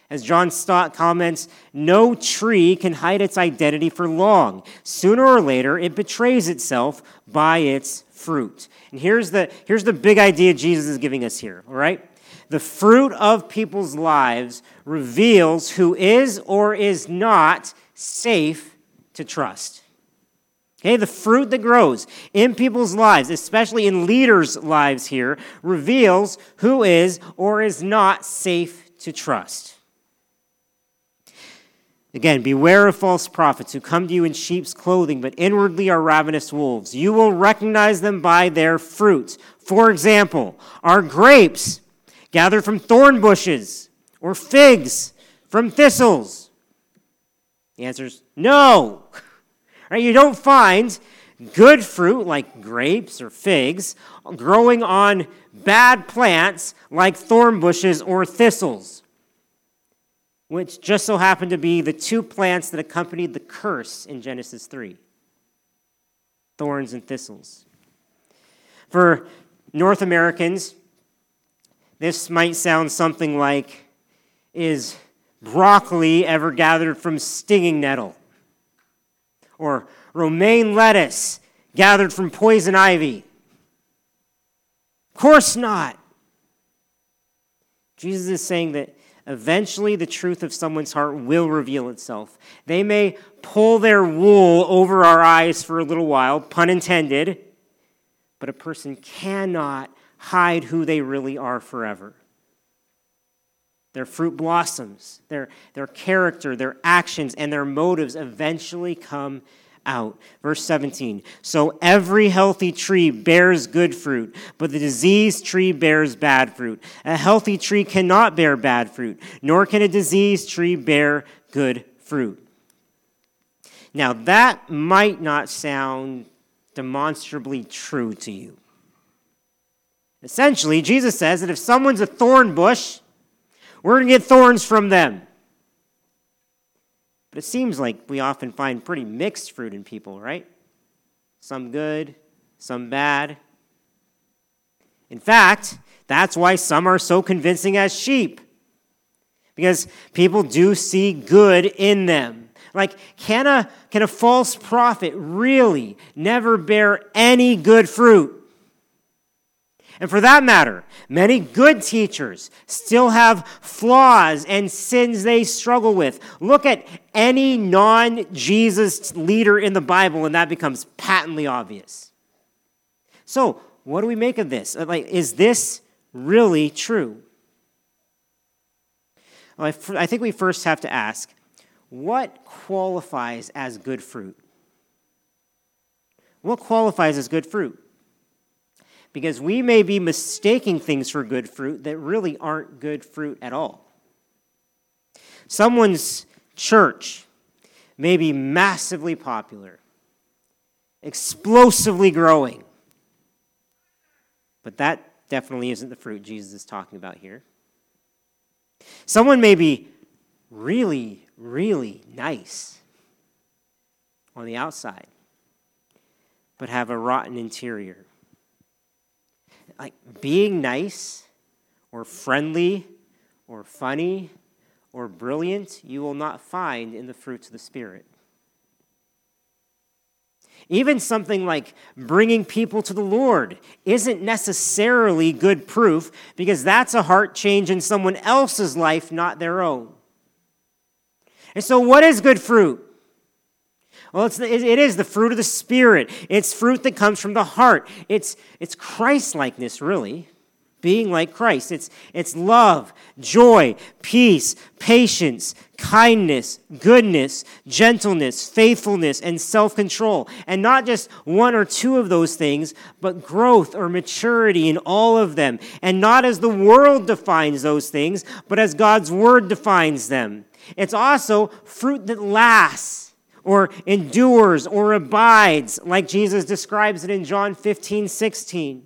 As 0.10 0.24
John 0.24 0.52
Stott 0.52 0.94
comments, 0.94 1.50
no 1.74 2.16
tree 2.16 2.78
can 2.78 2.94
hide 2.94 3.22
its 3.22 3.38
identity 3.38 3.90
for 3.90 4.08
long. 4.08 4.64
Sooner 4.84 5.26
or 5.26 5.42
later, 5.42 5.78
it 5.78 5.96
betrays 5.96 6.48
itself 6.48 7.04
by 7.28 7.58
its 7.58 8.04
fruit. 8.12 8.70
And 8.92 9.02
here's 9.02 9.32
the, 9.32 9.52
here's 9.66 9.84
the 9.84 9.92
big 9.94 10.18
idea 10.18 10.54
Jesus 10.54 10.86
is 10.86 10.98
giving 10.98 11.26
us 11.26 11.40
here, 11.40 11.64
all 11.68 11.74
right? 11.74 12.10
The 12.50 12.60
fruit 12.60 13.12
of 13.14 13.50
people's 13.50 13.96
lives 13.96 14.64
reveals 14.86 15.72
who 15.72 15.94
is 15.96 16.40
or 16.46 16.74
is 16.74 17.10
not 17.10 17.74
safe 17.94 18.78
to 19.14 19.26
trust. 19.26 19.84
Okay, 20.80 20.96
the 20.96 21.08
fruit 21.08 21.50
that 21.50 21.62
grows 21.62 22.08
in 22.34 22.56
people's 22.56 22.96
lives, 22.96 23.30
especially 23.30 23.88
in 23.88 24.06
leaders' 24.06 24.56
lives 24.56 25.08
here, 25.08 25.38
reveals 25.64 26.38
who 26.58 26.84
is 26.84 27.20
or 27.36 27.62
is 27.62 27.84
not 27.84 28.24
safe 28.24 28.96
to 29.00 29.12
trust. 29.12 29.77
Again, 32.14 32.42
beware 32.42 32.88
of 32.88 32.96
false 32.96 33.28
prophets 33.28 33.74
who 33.74 33.82
come 33.82 34.08
to 34.08 34.14
you 34.14 34.24
in 34.24 34.34
sheep's 34.34 34.74
clothing, 34.74 35.22
but 35.22 35.34
inwardly 35.38 35.90
are 35.90 36.02
ravenous 36.02 36.54
wolves. 36.54 36.96
You 36.96 37.14
will 37.14 37.34
recognize 37.34 38.02
them 38.02 38.22
by 38.22 38.50
their 38.50 38.80
fruits. 38.80 39.38
For 39.60 39.92
example, 39.92 40.58
are 40.84 41.02
grapes 41.02 41.82
gathered 42.32 42.64
from 42.64 42.80
thorn 42.80 43.20
bushes, 43.22 43.90
or 44.22 44.34
figs 44.34 45.14
from 45.48 45.70
thistles? 45.70 46.50
The 47.76 47.86
answer 47.86 48.06
is 48.06 48.22
no. 48.36 49.04
Right? 49.90 50.04
You 50.04 50.12
don't 50.12 50.38
find 50.38 51.00
good 51.54 51.82
fruit 51.82 52.28
like 52.28 52.62
grapes 52.62 53.22
or 53.22 53.30
figs 53.30 53.96
growing 54.36 54.84
on 54.84 55.28
bad 55.54 56.10
plants 56.10 56.76
like 56.92 57.16
thorn 57.16 57.62
bushes 57.62 58.02
or 58.02 58.26
thistles, 58.26 59.02
which 60.48 60.80
just 60.80 61.06
so 61.06 61.18
happened 61.18 61.52
to 61.52 61.58
be 61.58 61.82
the 61.82 61.94
two 61.94 62.24
plants 62.24 62.70
that 62.70 62.80
accompanied 62.80 63.34
the 63.34 63.40
curse 63.40 64.06
in 64.06 64.22
Genesis 64.22 64.68
3 64.68 64.98
thorns 66.58 66.94
and 66.94 67.06
thistles. 67.06 67.66
For 68.90 69.28
North 69.74 70.02
Americans, 70.02 70.74
this 72.00 72.30
might 72.30 72.56
sound 72.56 72.92
something 72.92 73.38
like 73.38 73.86
Is 74.54 74.96
broccoli 75.42 76.26
ever 76.26 76.52
gathered 76.52 76.98
from 76.98 77.20
stinging 77.20 77.80
nettle, 77.80 78.16
or 79.60 79.88
romaine 80.14 80.74
lettuce 80.74 81.40
gathered 81.76 82.12
from 82.12 82.32
poison 82.32 82.74
ivy. 82.74 83.24
Of 85.14 85.22
course 85.22 85.56
not. 85.56 85.98
Jesus 87.98 88.28
is 88.28 88.46
saying 88.46 88.72
that 88.72 88.97
eventually 89.28 89.96
the 89.96 90.06
truth 90.08 90.42
of 90.42 90.54
someone's 90.54 90.94
heart 90.94 91.16
will 91.16 91.50
reveal 91.50 91.90
itself. 91.90 92.40
They 92.66 92.82
may 92.82 93.18
pull 93.42 93.78
their 93.78 94.04
wool 94.04 94.66
over 94.68 95.04
our 95.04 95.22
eyes 95.22 95.64
for 95.64 95.80
a 95.80 95.84
little 95.84 96.08
while, 96.08 96.40
pun 96.40 96.70
intended, 96.70 97.38
but 98.40 98.50
a 98.50 98.54
person 98.54 98.96
cannot 98.96 99.92
hide 100.18 100.64
who 100.64 100.86
they 100.86 101.02
really 101.02 101.38
are 101.38 101.60
forever 101.60 102.16
their 103.98 104.06
fruit 104.06 104.38
blossoms, 104.38 105.22
their, 105.28 105.50
their 105.74 105.88
character, 105.88 106.56
their 106.56 106.78
actions, 106.84 107.34
and 107.34 107.52
their 107.52 107.66
motives 107.66 108.16
eventually 108.16 108.94
come 108.94 109.42
out. 109.88 110.20
Verse 110.44 110.64
17 110.64 111.24
So 111.42 111.80
every 111.82 112.30
healthy 112.30 112.72
tree 112.72 113.10
bears 113.10 113.66
good 113.66 113.96
fruit, 113.96 114.36
but 114.58 114.72
the 114.72 114.80
diseased 114.80 115.46
tree 115.46 115.72
bears 115.72 116.16
bad 116.16 116.56
fruit. 116.56 116.84
A 117.06 117.18
healthy 117.18 117.58
tree 117.58 117.84
cannot 117.84 118.36
bear 118.36 118.56
bad 118.56 118.92
fruit, 118.92 119.20
nor 119.42 119.66
can 119.66 119.82
a 119.82 119.88
diseased 119.88 120.50
tree 120.50 120.76
bear 120.76 121.24
good 121.52 121.86
fruit. 121.98 122.44
Now, 123.94 124.14
that 124.14 124.70
might 124.70 125.22
not 125.22 125.50
sound 125.50 126.26
demonstrably 126.76 127.64
true 127.64 128.14
to 128.14 128.32
you. 128.32 128.58
Essentially, 130.24 130.82
Jesus 130.82 131.18
says 131.18 131.42
that 131.42 131.50
if 131.50 131.58
someone's 131.58 132.02
a 132.02 132.06
thorn 132.06 132.54
bush, 132.54 133.00
we're 133.82 133.96
going 133.96 134.08
to 134.08 134.14
get 134.14 134.24
thorns 134.24 134.64
from 134.64 134.90
them. 134.90 135.27
But 137.38 137.44
it 137.44 137.48
seems 137.50 137.80
like 137.80 137.98
we 138.08 138.20
often 138.20 138.52
find 138.52 138.84
pretty 138.84 139.06
mixed 139.06 139.52
fruit 139.52 139.72
in 139.72 139.84
people, 139.84 140.20
right? 140.20 140.48
Some 141.40 141.70
good, 141.70 142.16
some 142.58 142.90
bad. 142.90 143.38
In 145.12 145.20
fact, 145.20 145.78
that's 146.08 146.36
why 146.36 146.56
some 146.56 146.88
are 146.88 146.98
so 146.98 147.22
convincing 147.22 147.78
as 147.78 147.94
sheep. 147.94 148.42
Because 149.54 149.88
people 150.14 150.42
do 150.42 150.74
see 150.74 151.14
good 151.14 151.68
in 151.68 152.08
them. 152.08 152.50
Like, 152.74 152.96
can 153.18 153.46
a, 153.46 153.70
can 153.92 154.02
a 154.02 154.08
false 154.08 154.56
prophet 154.56 155.14
really 155.16 155.96
never 156.16 156.58
bear 156.58 157.02
any 157.14 157.56
good 157.56 157.88
fruit? 157.88 158.37
And 160.00 160.10
for 160.10 160.22
that 160.22 160.44
matter, 160.44 160.84
many 161.10 161.40
good 161.40 161.82
teachers 161.82 162.52
still 162.68 163.10
have 163.10 163.48
flaws 163.62 164.46
and 164.46 164.72
sins 164.72 165.24
they 165.24 165.44
struggle 165.44 165.96
with. 165.96 166.20
Look 166.40 166.66
at 166.66 166.86
any 167.14 167.58
non 167.58 168.32
Jesus 168.34 169.16
leader 169.16 169.58
in 169.58 169.74
the 169.74 169.82
Bible, 169.82 170.26
and 170.26 170.36
that 170.36 170.50
becomes 170.50 170.86
patently 170.98 171.48
obvious. 171.48 172.12
So, 173.26 173.62
what 173.84 174.02
do 174.02 174.08
we 174.08 174.16
make 174.16 174.38
of 174.38 174.50
this? 174.50 174.76
Like, 174.76 175.08
is 175.08 175.34
this 175.34 175.82
really 176.14 176.70
true? 176.70 177.24
Well, 179.58 179.74
I 179.96 180.06
think 180.06 180.22
we 180.22 180.32
first 180.32 180.66
have 180.66 180.82
to 180.82 180.94
ask 180.94 181.34
what 181.90 182.44
qualifies 182.46 183.50
as 183.56 183.78
good 183.78 184.04
fruit? 184.04 184.38
What 186.42 186.60
qualifies 186.60 187.18
as 187.18 187.28
good 187.28 187.46
fruit? 187.46 187.82
Because 189.14 189.42
we 189.42 189.62
may 189.62 189.84
be 189.84 190.00
mistaking 190.00 190.80
things 190.80 191.10
for 191.10 191.24
good 191.24 191.50
fruit 191.50 191.84
that 191.84 191.98
really 191.98 192.38
aren't 192.38 192.80
good 192.80 193.04
fruit 193.04 193.38
at 193.42 193.54
all. 193.54 193.86
Someone's 195.48 196.26
church 196.56 197.26
may 197.98 198.18
be 198.18 198.34
massively 198.34 199.16
popular, 199.16 199.80
explosively 201.02 202.12
growing, 202.12 202.64
but 204.64 204.78
that 204.78 205.12
definitely 205.30 205.72
isn't 205.72 205.90
the 205.90 205.96
fruit 205.96 206.22
Jesus 206.22 206.54
is 206.54 206.66
talking 206.66 206.98
about 206.98 207.18
here. 207.18 207.44
Someone 209.06 209.42
may 209.42 209.56
be 209.56 209.88
really, 210.52 211.26
really 211.38 212.02
nice 212.14 212.78
on 214.36 214.46
the 214.46 214.56
outside, 214.56 215.08
but 216.58 216.70
have 216.70 216.90
a 216.90 216.98
rotten 216.98 217.38
interior. 217.38 218.07
Like 219.80 219.94
being 220.22 220.62
nice 220.62 221.24
or 221.92 222.04
friendly 222.04 222.88
or 223.48 223.64
funny 223.64 224.32
or 224.94 225.08
brilliant, 225.08 225.82
you 225.84 226.02
will 226.02 226.14
not 226.14 226.42
find 226.42 226.96
in 226.96 227.08
the 227.08 227.14
fruits 227.14 227.48
of 227.48 227.54
the 227.54 227.60
Spirit. 227.60 228.06
Even 230.70 231.00
something 231.00 231.46
like 231.46 231.74
bringing 231.96 232.44
people 232.44 232.82
to 232.82 232.94
the 232.94 233.02
Lord 233.02 233.58
isn't 233.86 234.22
necessarily 234.22 235.32
good 235.32 235.68
proof 235.68 236.12
because 236.36 236.64
that's 236.64 236.94
a 236.94 237.04
heart 237.04 237.36
change 237.36 237.70
in 237.70 237.80
someone 237.80 238.18
else's 238.18 238.76
life, 238.76 239.12
not 239.12 239.40
their 239.40 239.62
own. 239.62 239.94
And 241.56 241.64
so, 241.64 241.80
what 241.80 242.04
is 242.04 242.22
good 242.22 242.42
fruit? 242.42 242.84
Well, 244.14 244.26
it's 244.26 244.40
it 244.40 244.80
is 244.80 244.98
the 244.98 245.04
fruit 245.04 245.32
of 245.32 245.38
the 245.38 245.44
Spirit. 245.44 246.10
It's 246.30 246.54
fruit 246.54 246.84
that 246.84 246.96
comes 246.96 247.20
from 247.20 247.34
the 247.34 247.44
heart. 247.44 247.88
It's, 248.10 248.36
it's 248.60 248.76
Christ 248.76 249.36
likeness, 249.36 249.82
really 249.82 250.28
being 250.82 251.12
like 251.12 251.34
Christ. 251.34 251.72
It's, 251.72 251.90
it's 252.14 252.36
love, 252.36 252.94
joy, 253.20 253.76
peace, 254.02 254.56
patience, 254.80 255.56
kindness, 255.78 256.60
goodness, 256.80 257.44
gentleness, 257.68 258.48
faithfulness, 258.48 259.20
and 259.20 259.42
self 259.42 259.76
control. 259.76 260.30
And 260.46 260.62
not 260.62 260.86
just 260.86 261.12
one 261.26 261.56
or 261.56 261.66
two 261.66 261.98
of 261.98 262.10
those 262.10 262.36
things, 262.36 262.74
but 263.02 263.24
growth 263.24 263.76
or 263.76 263.90
maturity 263.90 264.70
in 264.70 264.78
all 264.80 265.18
of 265.18 265.36
them. 265.36 265.60
And 265.82 266.00
not 266.00 266.26
as 266.26 266.40
the 266.40 266.50
world 266.50 267.08
defines 267.08 267.64
those 267.64 267.90
things, 267.90 268.24
but 268.48 268.60
as 268.60 268.74
God's 268.74 269.12
word 269.12 269.50
defines 269.50 270.10
them. 270.10 270.46
It's 270.76 270.94
also 270.94 271.48
fruit 271.66 272.08
that 272.08 272.22
lasts 272.22 273.07
or 273.48 273.70
endures 273.86 274.68
or 274.68 274.92
abides, 274.92 275.80
like 275.86 276.06
Jesus 276.06 276.44
describes 276.44 277.06
it 277.06 277.10
in 277.10 277.24
John 277.24 277.56
15, 277.56 278.10
16. 278.10 278.86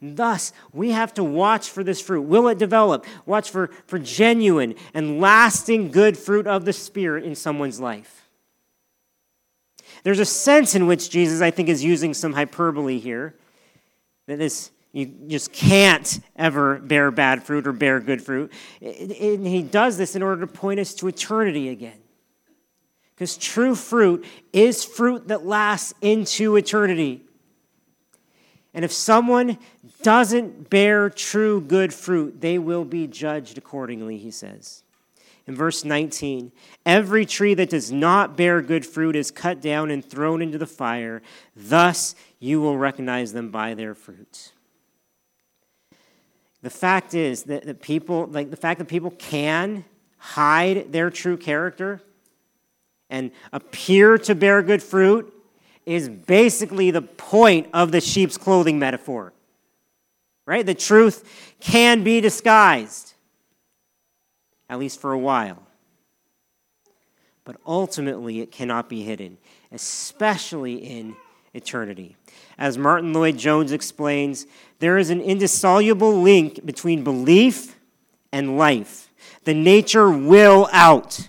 Thus, 0.00 0.52
we 0.72 0.92
have 0.92 1.12
to 1.14 1.24
watch 1.24 1.68
for 1.68 1.82
this 1.82 2.00
fruit. 2.00 2.22
Will 2.22 2.46
it 2.46 2.58
develop? 2.58 3.04
Watch 3.26 3.50
for, 3.50 3.68
for 3.86 3.98
genuine 3.98 4.76
and 4.94 5.20
lasting 5.20 5.90
good 5.90 6.16
fruit 6.16 6.46
of 6.46 6.64
the 6.64 6.72
Spirit 6.72 7.24
in 7.24 7.34
someone's 7.34 7.80
life. 7.80 8.28
There's 10.04 10.20
a 10.20 10.24
sense 10.24 10.76
in 10.76 10.86
which 10.86 11.10
Jesus, 11.10 11.40
I 11.40 11.50
think, 11.50 11.68
is 11.68 11.82
using 11.82 12.14
some 12.14 12.32
hyperbole 12.32 13.00
here. 13.00 13.34
That 14.28 14.38
this, 14.38 14.70
you 14.92 15.06
just 15.26 15.52
can't 15.52 16.20
ever 16.36 16.78
bear 16.78 17.10
bad 17.10 17.42
fruit 17.42 17.66
or 17.66 17.72
bear 17.72 17.98
good 17.98 18.22
fruit. 18.22 18.52
And 18.80 19.46
he 19.46 19.62
does 19.62 19.98
this 19.98 20.14
in 20.14 20.22
order 20.22 20.42
to 20.42 20.52
point 20.52 20.78
us 20.78 20.94
to 20.94 21.08
eternity 21.08 21.70
again. 21.70 22.01
Because 23.14 23.36
true 23.36 23.74
fruit 23.74 24.24
is 24.52 24.84
fruit 24.84 25.28
that 25.28 25.44
lasts 25.44 25.94
into 26.00 26.56
eternity. 26.56 27.22
And 28.74 28.84
if 28.84 28.92
someone 28.92 29.58
doesn't 30.02 30.70
bear 30.70 31.10
true 31.10 31.60
good 31.60 31.92
fruit, 31.92 32.40
they 32.40 32.58
will 32.58 32.84
be 32.84 33.06
judged 33.06 33.58
accordingly, 33.58 34.16
he 34.16 34.30
says. 34.30 34.82
In 35.46 35.54
verse 35.54 35.84
19, 35.84 36.52
every 36.86 37.26
tree 37.26 37.54
that 37.54 37.70
does 37.70 37.90
not 37.90 38.36
bear 38.36 38.62
good 38.62 38.86
fruit 38.86 39.16
is 39.16 39.30
cut 39.30 39.60
down 39.60 39.90
and 39.90 40.04
thrown 40.04 40.40
into 40.40 40.56
the 40.56 40.66
fire. 40.66 41.20
Thus 41.56 42.14
you 42.38 42.60
will 42.60 42.78
recognize 42.78 43.32
them 43.32 43.50
by 43.50 43.74
their 43.74 43.94
fruits. 43.94 44.52
The 46.62 46.70
fact 46.70 47.12
is 47.12 47.42
that 47.44 47.64
the 47.64 47.74
people, 47.74 48.26
like 48.26 48.50
the 48.50 48.56
fact 48.56 48.78
that 48.78 48.86
people 48.86 49.10
can 49.10 49.84
hide 50.16 50.92
their 50.92 51.10
true 51.10 51.36
character 51.36 52.00
and 53.12 53.30
appear 53.52 54.16
to 54.16 54.34
bear 54.34 54.62
good 54.62 54.82
fruit 54.82 55.32
is 55.84 56.08
basically 56.08 56.90
the 56.90 57.02
point 57.02 57.68
of 57.74 57.92
the 57.92 58.00
sheep's 58.00 58.38
clothing 58.38 58.78
metaphor. 58.78 59.32
Right? 60.46 60.64
The 60.64 60.74
truth 60.74 61.54
can 61.60 62.02
be 62.02 62.20
disguised, 62.20 63.14
at 64.68 64.78
least 64.78 64.98
for 64.98 65.12
a 65.12 65.18
while. 65.18 65.62
But 67.44 67.56
ultimately, 67.66 68.40
it 68.40 68.50
cannot 68.50 68.88
be 68.88 69.02
hidden, 69.02 69.36
especially 69.70 70.76
in 70.76 71.14
eternity. 71.52 72.16
As 72.56 72.78
Martyn 72.78 73.12
Lloyd-Jones 73.12 73.72
explains, 73.72 74.46
there 74.78 74.96
is 74.96 75.10
an 75.10 75.20
indissoluble 75.20 76.22
link 76.22 76.64
between 76.64 77.04
belief 77.04 77.76
and 78.32 78.56
life. 78.56 79.10
The 79.44 79.54
nature 79.54 80.10
will 80.10 80.68
out. 80.72 81.28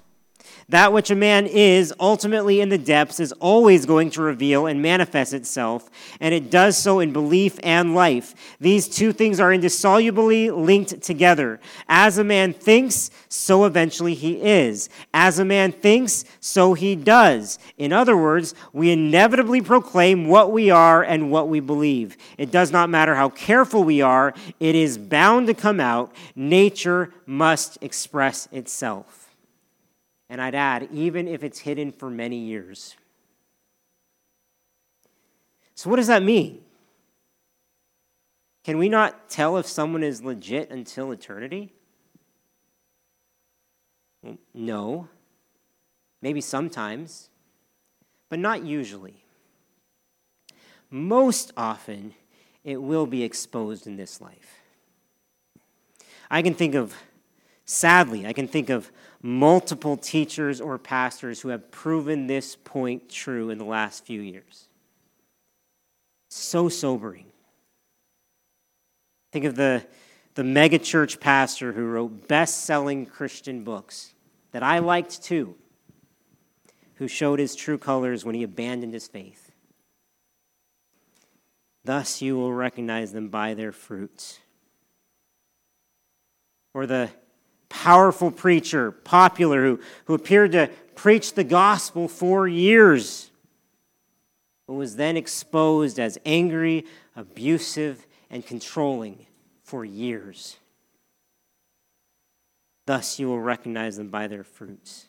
That 0.69 0.93
which 0.93 1.11
a 1.11 1.15
man 1.15 1.45
is 1.45 1.93
ultimately 1.99 2.61
in 2.61 2.69
the 2.69 2.77
depths 2.77 3.19
is 3.19 3.31
always 3.33 3.85
going 3.85 4.09
to 4.11 4.21
reveal 4.21 4.65
and 4.65 4.81
manifest 4.81 5.33
itself, 5.33 5.89
and 6.19 6.33
it 6.33 6.49
does 6.49 6.77
so 6.77 6.99
in 6.99 7.11
belief 7.11 7.59
and 7.63 7.93
life. 7.93 8.33
These 8.59 8.87
two 8.87 9.11
things 9.11 9.39
are 9.39 9.51
indissolubly 9.51 10.51
linked 10.51 11.01
together. 11.01 11.59
As 11.89 12.17
a 12.17 12.23
man 12.23 12.53
thinks, 12.53 13.11
so 13.27 13.65
eventually 13.65 14.13
he 14.13 14.41
is. 14.41 14.89
As 15.13 15.39
a 15.39 15.45
man 15.45 15.71
thinks, 15.71 16.23
so 16.39 16.73
he 16.73 16.95
does. 16.95 17.59
In 17.77 17.91
other 17.91 18.15
words, 18.15 18.55
we 18.71 18.91
inevitably 18.91 19.61
proclaim 19.61 20.27
what 20.27 20.51
we 20.51 20.69
are 20.69 21.03
and 21.03 21.29
what 21.29 21.49
we 21.49 21.59
believe. 21.59 22.17
It 22.37 22.51
does 22.51 22.71
not 22.71 22.89
matter 22.89 23.15
how 23.15 23.29
careful 23.29 23.83
we 23.83 24.01
are, 24.01 24.33
it 24.59 24.75
is 24.75 24.97
bound 24.97 25.47
to 25.47 25.53
come 25.53 25.79
out. 25.79 26.13
Nature 26.35 27.13
must 27.25 27.77
express 27.81 28.47
itself. 28.51 29.22
And 30.33 30.41
I'd 30.41 30.55
add, 30.55 30.89
even 30.91 31.27
if 31.27 31.43
it's 31.43 31.59
hidden 31.59 31.91
for 31.91 32.09
many 32.09 32.37
years. 32.37 32.95
So, 35.75 35.91
what 35.91 35.97
does 35.97 36.07
that 36.07 36.23
mean? 36.23 36.63
Can 38.63 38.79
we 38.79 38.89
not 38.89 39.29
tell 39.29 39.57
if 39.57 39.67
someone 39.67 40.01
is 40.01 40.23
legit 40.23 40.71
until 40.71 41.11
eternity? 41.11 41.71
No. 44.55 45.07
Maybe 46.19 46.41
sometimes, 46.41 47.29
but 48.27 48.39
not 48.39 48.65
usually. 48.65 49.23
Most 50.89 51.53
often, 51.55 52.15
it 52.63 52.81
will 52.81 53.05
be 53.05 53.21
exposed 53.21 53.85
in 53.85 53.97
this 53.97 54.19
life. 54.19 54.63
I 56.31 56.41
can 56.41 56.55
think 56.55 56.73
of, 56.73 56.95
sadly, 57.65 58.25
I 58.25 58.33
can 58.33 58.47
think 58.47 58.71
of 58.71 58.91
multiple 59.23 59.95
teachers 59.95 60.59
or 60.59 60.77
pastors 60.77 61.39
who 61.39 61.47
have 61.47 61.71
proven 61.71 62.27
this 62.27 62.57
point 62.57 63.09
true 63.09 63.49
in 63.49 63.57
the 63.57 63.63
last 63.63 64.05
few 64.05 64.21
years. 64.21 64.67
So 66.29 66.67
sobering. 66.67 67.25
Think 69.31 69.45
of 69.45 69.55
the, 69.55 69.83
the 70.35 70.43
megachurch 70.43 71.21
pastor 71.21 71.71
who 71.71 71.85
wrote 71.85 72.27
best 72.27 72.65
selling 72.65 73.05
Christian 73.05 73.63
books 73.63 74.13
that 74.51 74.61
I 74.61 74.79
liked 74.79 75.23
too, 75.23 75.55
who 76.95 77.07
showed 77.07 77.39
his 77.39 77.55
true 77.55 77.77
colors 77.77 78.25
when 78.25 78.35
he 78.35 78.43
abandoned 78.43 78.93
his 78.93 79.07
faith. 79.07 79.51
Thus 81.85 82.21
you 82.21 82.35
will 82.35 82.53
recognize 82.53 83.13
them 83.13 83.29
by 83.29 83.53
their 83.53 83.71
fruits. 83.71 84.39
Or 86.73 86.85
the 86.85 87.09
powerful 87.73 88.29
preacher, 88.29 88.91
popular, 88.91 89.63
who, 89.63 89.79
who 90.05 90.13
appeared 90.13 90.51
to 90.51 90.69
preach 90.95 91.33
the 91.33 91.43
gospel 91.43 92.07
for 92.07 92.47
years, 92.47 93.31
but 94.67 94.75
was 94.75 94.95
then 94.95 95.17
exposed 95.17 95.99
as 95.99 96.19
angry, 96.23 96.85
abusive, 97.15 98.05
and 98.29 98.45
controlling 98.45 99.25
for 99.63 99.83
years. 99.83 100.57
Thus, 102.85 103.17
you 103.17 103.27
will 103.27 103.39
recognize 103.39 103.97
them 103.97 104.09
by 104.09 104.27
their 104.27 104.43
fruits. 104.43 105.07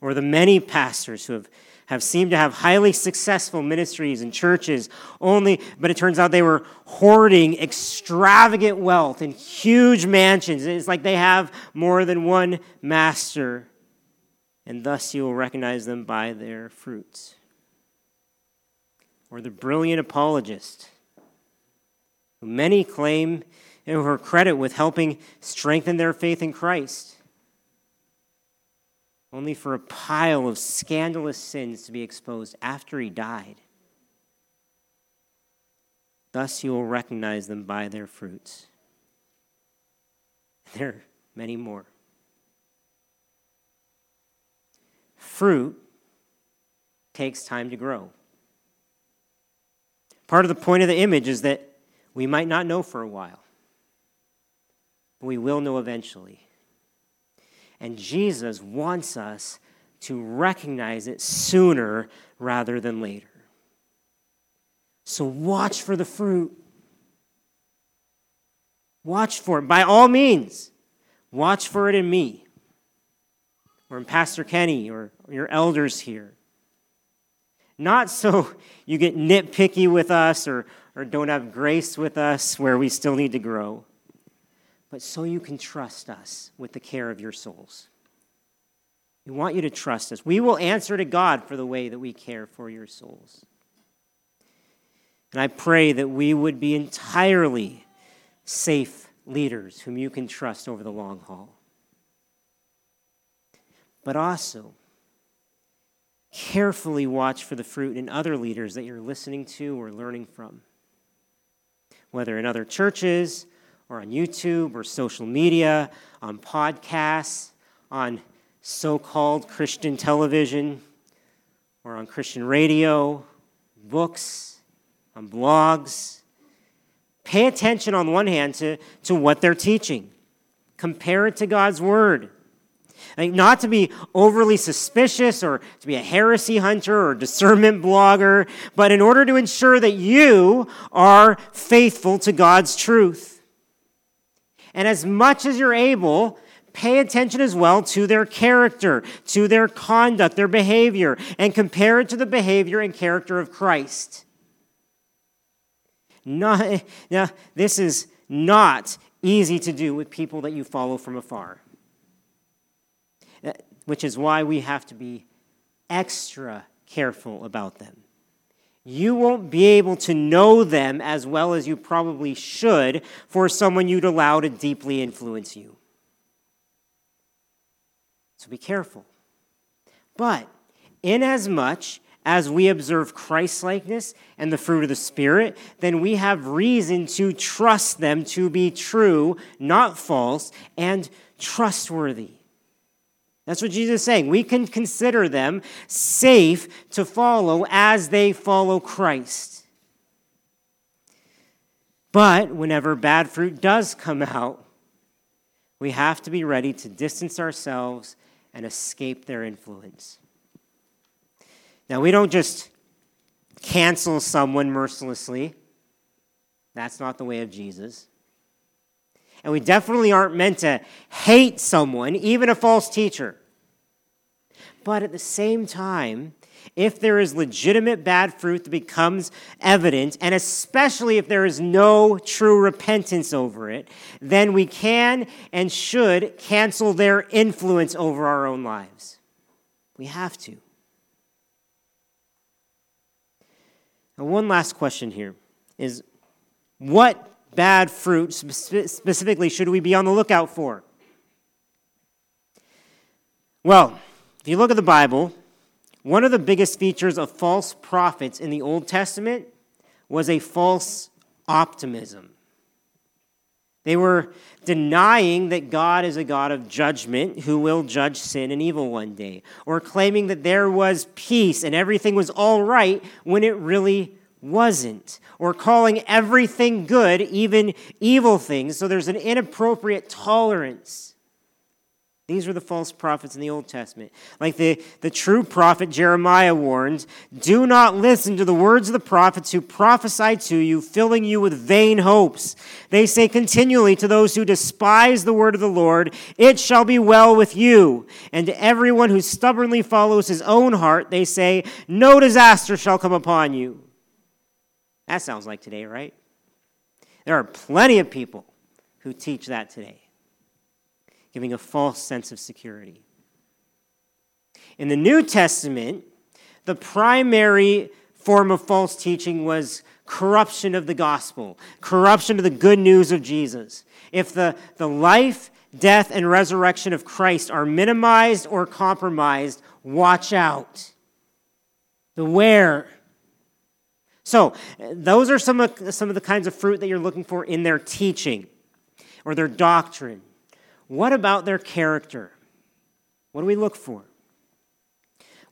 Or 0.00 0.12
the 0.12 0.22
many 0.22 0.58
pastors 0.58 1.26
who 1.26 1.34
have 1.34 1.48
have 1.86 2.02
seemed 2.02 2.30
to 2.30 2.36
have 2.36 2.54
highly 2.54 2.92
successful 2.92 3.62
ministries 3.62 4.22
and 4.22 4.32
churches 4.32 4.88
only, 5.20 5.60
but 5.78 5.90
it 5.90 5.96
turns 5.96 6.18
out 6.18 6.30
they 6.30 6.42
were 6.42 6.64
hoarding 6.86 7.58
extravagant 7.58 8.78
wealth 8.78 9.20
in 9.20 9.32
huge 9.32 10.06
mansions. 10.06 10.64
It's 10.64 10.88
like 10.88 11.02
they 11.02 11.16
have 11.16 11.52
more 11.74 12.04
than 12.04 12.24
one 12.24 12.60
master, 12.80 13.68
and 14.64 14.82
thus 14.82 15.14
you 15.14 15.24
will 15.24 15.34
recognize 15.34 15.84
them 15.84 16.04
by 16.04 16.32
their 16.32 16.68
fruits. 16.70 17.34
Or 19.30 19.40
the 19.40 19.50
brilliant 19.50 20.00
apologist, 20.00 20.88
who 22.40 22.46
many 22.46 22.84
claim 22.84 23.42
her 23.86 24.16
credit 24.16 24.54
with 24.54 24.74
helping 24.74 25.18
strengthen 25.40 25.98
their 25.98 26.14
faith 26.14 26.42
in 26.42 26.52
Christ 26.52 27.13
only 29.34 29.52
for 29.52 29.74
a 29.74 29.80
pile 29.80 30.46
of 30.46 30.56
scandalous 30.56 31.36
sins 31.36 31.82
to 31.82 31.92
be 31.92 32.02
exposed 32.02 32.54
after 32.62 33.00
he 33.00 33.10
died. 33.10 33.56
Thus 36.30 36.62
you 36.62 36.70
will 36.70 36.84
recognize 36.84 37.48
them 37.48 37.64
by 37.64 37.88
their 37.88 38.06
fruits. 38.06 38.66
There 40.76 40.88
are 40.88 41.04
many 41.36 41.56
more. 41.56 41.84
Fruit 45.16 45.76
takes 47.12 47.44
time 47.44 47.70
to 47.70 47.76
grow. 47.76 48.10
Part 50.26 50.44
of 50.44 50.48
the 50.48 50.54
point 50.54 50.82
of 50.82 50.88
the 50.88 50.98
image 50.98 51.28
is 51.28 51.42
that 51.42 51.76
we 52.12 52.26
might 52.26 52.48
not 52.48 52.66
know 52.66 52.82
for 52.82 53.02
a 53.02 53.08
while, 53.08 53.40
but 55.20 55.26
we 55.26 55.38
will 55.38 55.60
know 55.60 55.78
eventually. 55.78 56.43
And 57.84 57.98
Jesus 57.98 58.62
wants 58.62 59.18
us 59.18 59.60
to 60.00 60.18
recognize 60.18 61.06
it 61.06 61.20
sooner 61.20 62.08
rather 62.38 62.80
than 62.80 63.02
later. 63.02 63.28
So 65.04 65.26
watch 65.26 65.82
for 65.82 65.94
the 65.94 66.06
fruit. 66.06 66.56
Watch 69.04 69.40
for 69.40 69.58
it. 69.58 69.68
By 69.68 69.82
all 69.82 70.08
means, 70.08 70.70
watch 71.30 71.68
for 71.68 71.90
it 71.90 71.94
in 71.94 72.08
me, 72.08 72.46
or 73.90 73.98
in 73.98 74.06
Pastor 74.06 74.44
Kenny, 74.44 74.88
or 74.88 75.12
your 75.28 75.50
elders 75.50 76.00
here. 76.00 76.32
Not 77.76 78.08
so 78.08 78.48
you 78.86 78.96
get 78.96 79.14
nitpicky 79.14 79.92
with 79.92 80.10
us 80.10 80.48
or, 80.48 80.64
or 80.96 81.04
don't 81.04 81.28
have 81.28 81.52
grace 81.52 81.98
with 81.98 82.16
us 82.16 82.58
where 82.58 82.78
we 82.78 82.88
still 82.88 83.14
need 83.14 83.32
to 83.32 83.38
grow, 83.38 83.84
but 84.94 85.02
so 85.02 85.24
you 85.24 85.40
can 85.40 85.58
trust 85.58 86.08
us 86.08 86.52
with 86.56 86.72
the 86.72 86.78
care 86.78 87.10
of 87.10 87.20
your 87.20 87.32
souls. 87.32 87.88
We 89.26 89.32
want 89.32 89.56
you 89.56 89.62
to 89.62 89.70
trust 89.70 90.12
us. 90.12 90.24
We 90.24 90.38
will 90.38 90.56
answer 90.58 90.96
to 90.96 91.04
God 91.04 91.42
for 91.48 91.56
the 91.56 91.66
way 91.66 91.88
that 91.88 91.98
we 91.98 92.12
care 92.12 92.46
for 92.46 92.70
your 92.70 92.86
souls. 92.86 93.44
And 95.32 95.40
I 95.40 95.48
pray 95.48 95.90
that 95.90 96.10
we 96.10 96.32
would 96.32 96.60
be 96.60 96.76
entirely 96.76 97.84
safe 98.44 99.08
leaders 99.26 99.80
whom 99.80 99.98
you 99.98 100.10
can 100.10 100.28
trust 100.28 100.68
over 100.68 100.84
the 100.84 100.92
long 100.92 101.18
haul. 101.18 101.58
But 104.04 104.14
also, 104.14 104.74
carefully 106.30 107.08
watch 107.08 107.42
for 107.42 107.56
the 107.56 107.64
fruit 107.64 107.96
in 107.96 108.08
other 108.08 108.36
leaders 108.36 108.74
that 108.74 108.84
you're 108.84 109.00
listening 109.00 109.44
to 109.46 109.76
or 109.76 109.90
learning 109.90 110.26
from, 110.26 110.60
whether 112.12 112.38
in 112.38 112.46
other 112.46 112.64
churches 112.64 113.46
or 113.88 114.00
on 114.00 114.10
YouTube 114.10 114.74
or 114.74 114.84
social 114.84 115.26
media, 115.26 115.90
on 116.22 116.38
podcasts, 116.38 117.50
on 117.90 118.20
so 118.60 118.98
called 118.98 119.46
Christian 119.48 119.96
television, 119.96 120.80
or 121.84 121.96
on 121.96 122.06
Christian 122.06 122.44
radio, 122.44 123.24
books 123.84 124.54
on 125.14 125.28
blogs. 125.28 126.20
Pay 127.24 127.46
attention, 127.46 127.94
on 127.94 128.12
one 128.12 128.26
hand, 128.26 128.54
to, 128.56 128.76
to 129.04 129.14
what 129.14 129.40
they're 129.40 129.54
teaching. 129.54 130.10
Compare 130.76 131.26
it 131.28 131.36
to 131.36 131.46
God's 131.46 131.80
Word. 131.80 132.30
Like 133.16 133.32
not 133.32 133.60
to 133.60 133.68
be 133.68 133.90
overly 134.14 134.56
suspicious 134.56 135.42
or 135.42 135.60
to 135.80 135.86
be 135.86 135.94
a 135.94 136.02
heresy 136.02 136.58
hunter 136.58 137.06
or 137.08 137.14
discernment 137.14 137.82
blogger, 137.82 138.48
but 138.76 138.92
in 138.92 139.00
order 139.00 139.24
to 139.24 139.36
ensure 139.36 139.78
that 139.78 139.92
you 139.92 140.68
are 140.92 141.36
faithful 141.52 142.18
to 142.20 142.32
God's 142.32 142.76
truth. 142.76 143.33
And 144.74 144.88
as 144.88 145.06
much 145.06 145.46
as 145.46 145.58
you're 145.58 145.72
able, 145.72 146.38
pay 146.72 146.98
attention 146.98 147.40
as 147.40 147.54
well 147.54 147.82
to 147.82 148.06
their 148.06 148.26
character, 148.26 149.02
to 149.26 149.48
their 149.48 149.68
conduct, 149.68 150.36
their 150.36 150.48
behavior, 150.48 151.16
and 151.38 151.54
compare 151.54 152.00
it 152.00 152.08
to 152.10 152.16
the 152.16 152.26
behavior 152.26 152.80
and 152.80 152.92
character 152.92 153.38
of 153.38 153.50
Christ. 153.50 154.24
Not, 156.24 156.82
now, 157.10 157.30
this 157.54 157.78
is 157.78 158.08
not 158.28 158.98
easy 159.22 159.58
to 159.60 159.72
do 159.72 159.94
with 159.94 160.10
people 160.10 160.40
that 160.42 160.52
you 160.52 160.64
follow 160.64 160.96
from 160.96 161.16
afar, 161.16 161.60
which 163.84 164.04
is 164.04 164.18
why 164.18 164.42
we 164.42 164.60
have 164.60 164.84
to 164.86 164.94
be 164.94 165.26
extra 165.88 166.66
careful 166.86 167.44
about 167.44 167.78
them. 167.78 168.03
You 168.84 169.14
won't 169.14 169.50
be 169.50 169.64
able 169.64 169.96
to 169.96 170.12
know 170.12 170.62
them 170.62 171.00
as 171.00 171.26
well 171.26 171.54
as 171.54 171.66
you 171.66 171.76
probably 171.76 172.34
should 172.34 173.02
for 173.28 173.48
someone 173.48 173.88
you'd 173.88 174.04
allow 174.04 174.40
to 174.40 174.50
deeply 174.50 175.02
influence 175.02 175.56
you. 175.56 175.76
So 178.36 178.50
be 178.50 178.58
careful. 178.58 179.06
But, 180.16 180.46
inasmuch 181.02 181.84
as 182.26 182.50
we 182.50 182.68
observe 182.68 183.14
Christlikeness 183.14 184.14
and 184.36 184.52
the 184.52 184.58
fruit 184.58 184.82
of 184.82 184.88
the 184.90 184.96
Spirit, 184.96 185.56
then 185.80 186.00
we 186.00 186.16
have 186.16 186.46
reason 186.46 187.06
to 187.06 187.32
trust 187.32 188.00
them 188.00 188.24
to 188.24 188.50
be 188.50 188.70
true, 188.70 189.38
not 189.58 189.98
false, 189.98 190.52
and 190.76 191.08
trustworthy. 191.38 192.32
That's 193.46 193.60
what 193.60 193.70
Jesus 193.70 194.00
is 194.00 194.04
saying. 194.04 194.28
We 194.28 194.42
can 194.42 194.66
consider 194.66 195.28
them 195.28 195.62
safe 195.86 196.88
to 196.90 197.04
follow 197.04 197.66
as 197.68 198.08
they 198.08 198.32
follow 198.32 198.80
Christ. 198.80 199.66
But 202.10 202.54
whenever 202.54 202.94
bad 202.94 203.28
fruit 203.28 203.60
does 203.60 203.94
come 203.94 204.22
out, 204.22 204.64
we 205.78 205.90
have 205.90 206.22
to 206.22 206.30
be 206.30 206.44
ready 206.44 206.72
to 206.72 206.88
distance 206.88 207.38
ourselves 207.38 208.16
and 208.54 208.64
escape 208.64 209.26
their 209.26 209.44
influence. 209.44 210.18
Now, 211.90 212.00
we 212.00 212.10
don't 212.10 212.30
just 212.32 212.70
cancel 213.60 214.20
someone 214.20 214.70
mercilessly. 214.70 215.54
That's 216.74 217.00
not 217.00 217.18
the 217.18 217.24
way 217.24 217.42
of 217.42 217.50
Jesus. 217.50 218.06
And 219.44 219.52
we 219.52 219.60
definitely 219.60 220.10
aren't 220.10 220.34
meant 220.34 220.58
to 220.58 220.80
hate 221.10 221.60
someone, 221.60 222.16
even 222.16 222.48
a 222.48 222.54
false 222.54 222.88
teacher. 222.88 223.36
But 224.82 225.02
at 225.02 225.12
the 225.12 225.18
same 225.18 225.66
time, 225.66 226.34
if 226.76 226.98
there 226.98 227.18
is 227.18 227.34
legitimate 227.34 228.02
bad 228.02 228.34
fruit 228.34 228.64
that 228.64 228.70
becomes 228.70 229.30
evident, 229.60 230.16
and 230.20 230.34
especially 230.34 231.18
if 231.18 231.28
there 231.28 231.44
is 231.44 231.60
no 231.60 232.18
true 232.18 232.58
repentance 232.58 233.32
over 233.34 233.70
it, 233.70 233.88
then 234.20 234.52
we 234.54 234.64
can 234.66 235.26
and 235.52 235.70
should 235.70 236.36
cancel 236.38 236.94
their 236.94 237.26
influence 237.30 237.94
over 237.94 238.26
our 238.26 238.46
own 238.46 238.64
lives. 238.64 239.18
We 239.98 240.06
have 240.06 240.38
to. 240.38 240.56
One 244.16 244.48
last 244.48 244.74
question 244.74 245.10
here 245.10 245.34
is 245.76 246.02
what 246.78 247.33
bad 247.56 247.90
fruit 247.90 248.32
specifically 248.32 249.48
should 249.48 249.68
we 249.68 249.80
be 249.80 249.94
on 249.94 250.04
the 250.04 250.10
lookout 250.10 250.50
for? 250.50 250.82
Well, 253.62 253.98
if 254.40 254.48
you 254.48 254.56
look 254.56 254.70
at 254.70 254.76
the 254.76 254.82
Bible, 254.82 255.32
one 256.02 256.22
of 256.22 256.30
the 256.30 256.38
biggest 256.38 256.78
features 256.78 257.16
of 257.16 257.30
false 257.30 257.74
prophets 257.80 258.40
in 258.40 258.50
the 258.50 258.60
Old 258.60 258.86
Testament 258.86 259.46
was 260.08 260.28
a 260.28 260.38
false 260.38 261.08
optimism. 261.48 262.30
They 263.84 263.96
were 263.96 264.32
denying 264.64 265.50
that 265.50 265.70
God 265.70 266.04
is 266.04 266.16
a 266.16 266.24
God 266.24 266.52
of 266.52 266.68
judgment 266.68 267.40
who 267.40 267.58
will 267.58 267.82
judge 267.82 268.16
sin 268.16 268.50
and 268.50 268.62
evil 268.62 268.90
one 268.90 269.14
day, 269.14 269.42
or 269.66 269.80
claiming 269.80 270.26
that 270.28 270.42
there 270.42 270.70
was 270.70 271.06
peace 271.14 271.64
and 271.64 271.74
everything 271.74 272.14
was 272.14 272.30
all 272.30 272.62
right 272.62 273.02
when 273.24 273.44
it 273.44 273.54
really 273.56 274.14
wasn't, 274.44 275.18
or 275.38 275.54
calling 275.54 276.00
everything 276.08 276.86
good, 276.86 277.20
even 277.22 277.74
evil 278.00 278.38
things. 278.38 278.76
So 278.76 278.86
there's 278.86 279.08
an 279.08 279.16
inappropriate 279.16 280.08
tolerance 280.08 281.14
these 282.26 282.46
were 282.46 282.54
the 282.54 282.60
false 282.62 282.90
prophets 282.90 283.34
in 283.34 283.42
the 283.42 283.50
Old 283.50 283.68
Testament. 283.68 284.10
Like 284.40 284.56
the, 284.56 284.82
the 285.02 285.10
true 285.10 285.42
prophet 285.42 285.90
Jeremiah 285.90 286.54
warned 286.54 287.04
do 287.38 287.66
not 287.66 287.96
listen 287.96 288.38
to 288.38 288.46
the 288.46 288.54
words 288.54 288.88
of 288.88 288.94
the 288.94 289.00
prophets 289.00 289.52
who 289.52 289.60
prophesy 289.60 290.36
to 290.36 290.56
you, 290.56 290.80
filling 290.80 291.24
you 291.24 291.38
with 291.42 291.52
vain 291.52 291.98
hopes. 291.98 292.56
They 292.88 293.04
say 293.04 293.28
continually 293.28 293.94
to 293.96 294.08
those 294.08 294.34
who 294.34 294.46
despise 294.46 295.24
the 295.24 295.34
word 295.34 295.54
of 295.54 295.60
the 295.60 295.68
Lord, 295.68 296.14
It 296.38 296.58
shall 296.58 296.86
be 296.86 296.98
well 296.98 297.36
with 297.36 297.54
you. 297.54 298.06
And 298.32 298.46
to 298.46 298.62
everyone 298.62 299.10
who 299.10 299.20
stubbornly 299.20 299.82
follows 299.82 300.26
his 300.26 300.40
own 300.42 300.72
heart, 300.72 301.10
they 301.10 301.26
say, 301.26 301.64
No 301.88 302.20
disaster 302.20 302.78
shall 302.78 302.98
come 302.98 303.12
upon 303.12 303.52
you. 303.52 303.83
That 305.06 305.18
sounds 305.18 305.46
like 305.46 305.60
today, 305.60 305.84
right? 305.84 306.14
There 307.24 307.36
are 307.36 307.44
plenty 307.44 307.98
of 307.98 308.10
people 308.10 308.44
who 309.00 309.12
teach 309.12 309.46
that 309.46 309.70
today 309.70 310.00
giving 311.34 311.52
a 311.52 311.58
false 311.58 312.00
sense 312.00 312.30
of 312.30 312.38
security. 312.38 313.02
In 314.78 314.86
the 314.86 314.96
New 314.96 315.20
Testament, 315.20 316.04
the 316.64 316.76
primary 316.76 317.90
form 318.14 318.52
of 318.52 318.62
false 318.62 318.94
teaching 318.94 319.44
was 319.44 319.82
corruption 320.06 320.76
of 320.76 320.86
the 320.86 320.94
gospel, 320.94 321.58
corruption 321.80 322.38
of 322.38 322.44
the 322.44 322.50
good 322.50 322.78
news 322.78 323.10
of 323.10 323.20
Jesus. 323.20 323.84
If 324.12 324.32
the, 324.32 324.54
the 324.76 324.88
life, 324.88 325.50
death, 325.76 326.12
and 326.12 326.30
resurrection 326.30 326.92
of 326.92 327.04
Christ 327.04 327.50
are 327.50 327.66
minimized 327.66 328.46
or 328.46 328.64
compromised, 328.64 329.60
watch 329.82 330.32
out. 330.32 330.92
Beware. 332.14 332.86
So, 334.24 334.54
those 334.78 335.30
are 335.30 335.38
some 335.38 335.60
of, 335.60 335.94
some 335.94 336.08
of 336.08 336.14
the 336.14 336.20
kinds 336.20 336.46
of 336.46 336.54
fruit 336.54 336.80
that 336.80 336.88
you're 336.88 336.98
looking 336.98 337.24
for 337.24 337.44
in 337.44 337.62
their 337.62 337.78
teaching 337.78 338.46
or 339.24 339.34
their 339.34 339.48
doctrine. 339.48 340.22
What 340.88 341.12
about 341.12 341.44
their 341.44 341.58
character? 341.58 342.30
What 343.32 343.42
do 343.42 343.46
we 343.46 343.56
look 343.56 343.76
for? 343.76 344.04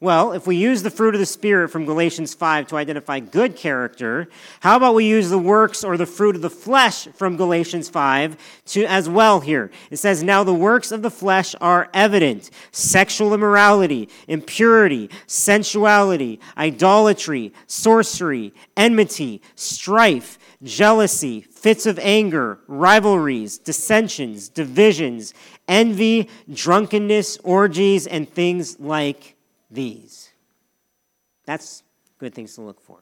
Well, 0.03 0.33
if 0.33 0.49
we 0.49 0.57
use 0.57 0.83
the 0.83 0.91
fruit 0.91 1.15
of 1.15 1.21
the 1.21 1.27
Spirit 1.27 1.69
from 1.69 1.85
Galatians 1.85 2.35
5 2.35 2.67
to 2.67 2.77
identify 2.77 3.21
good 3.21 3.55
character, 3.55 4.27
how 4.59 4.77
about 4.77 4.97
we 4.97 5.07
use 5.07 5.31
the 5.31 5.38
works 5.38 5.85
or 5.85 5.97
the 5.97 6.07
fruit 6.07 6.35
of 6.35 6.43
the 6.43 6.51
flesh 6.51 7.07
from 7.15 7.37
Galatians 7.37 7.88
5 7.88 8.37
to 8.67 8.85
as 8.87 9.09
well 9.09 9.38
here? 9.38 9.71
It 9.93 9.99
says, 9.99 10.25
Now 10.25 10.43
the 10.43 10.53
works 10.53 10.91
of 10.91 11.03
the 11.03 11.11
flesh 11.11 11.55
are 11.61 11.88
evident 11.95 12.51
sexual 12.73 13.33
immorality, 13.33 14.09
impurity, 14.27 15.09
sensuality, 15.29 16.41
idolatry, 16.59 17.53
sorcery, 17.69 18.53
enmity, 18.77 19.41
strife, 19.55 20.37
jealousy, 20.65 21.43
fits 21.43 21.87
of 21.87 22.01
anger, 22.01 22.59
rivalries, 22.67 23.57
dissensions, 23.57 24.49
divisions, 24.49 25.33
envy, 25.69 26.29
drunkenness, 26.53 27.38
orgies, 27.45 28.09
and 28.09 28.29
things 28.29 28.81
like 28.81 29.32
these. 29.72 30.30
That's 31.44 31.82
good 32.18 32.35
things 32.35 32.54
to 32.54 32.61
look 32.61 32.80
for. 32.80 32.98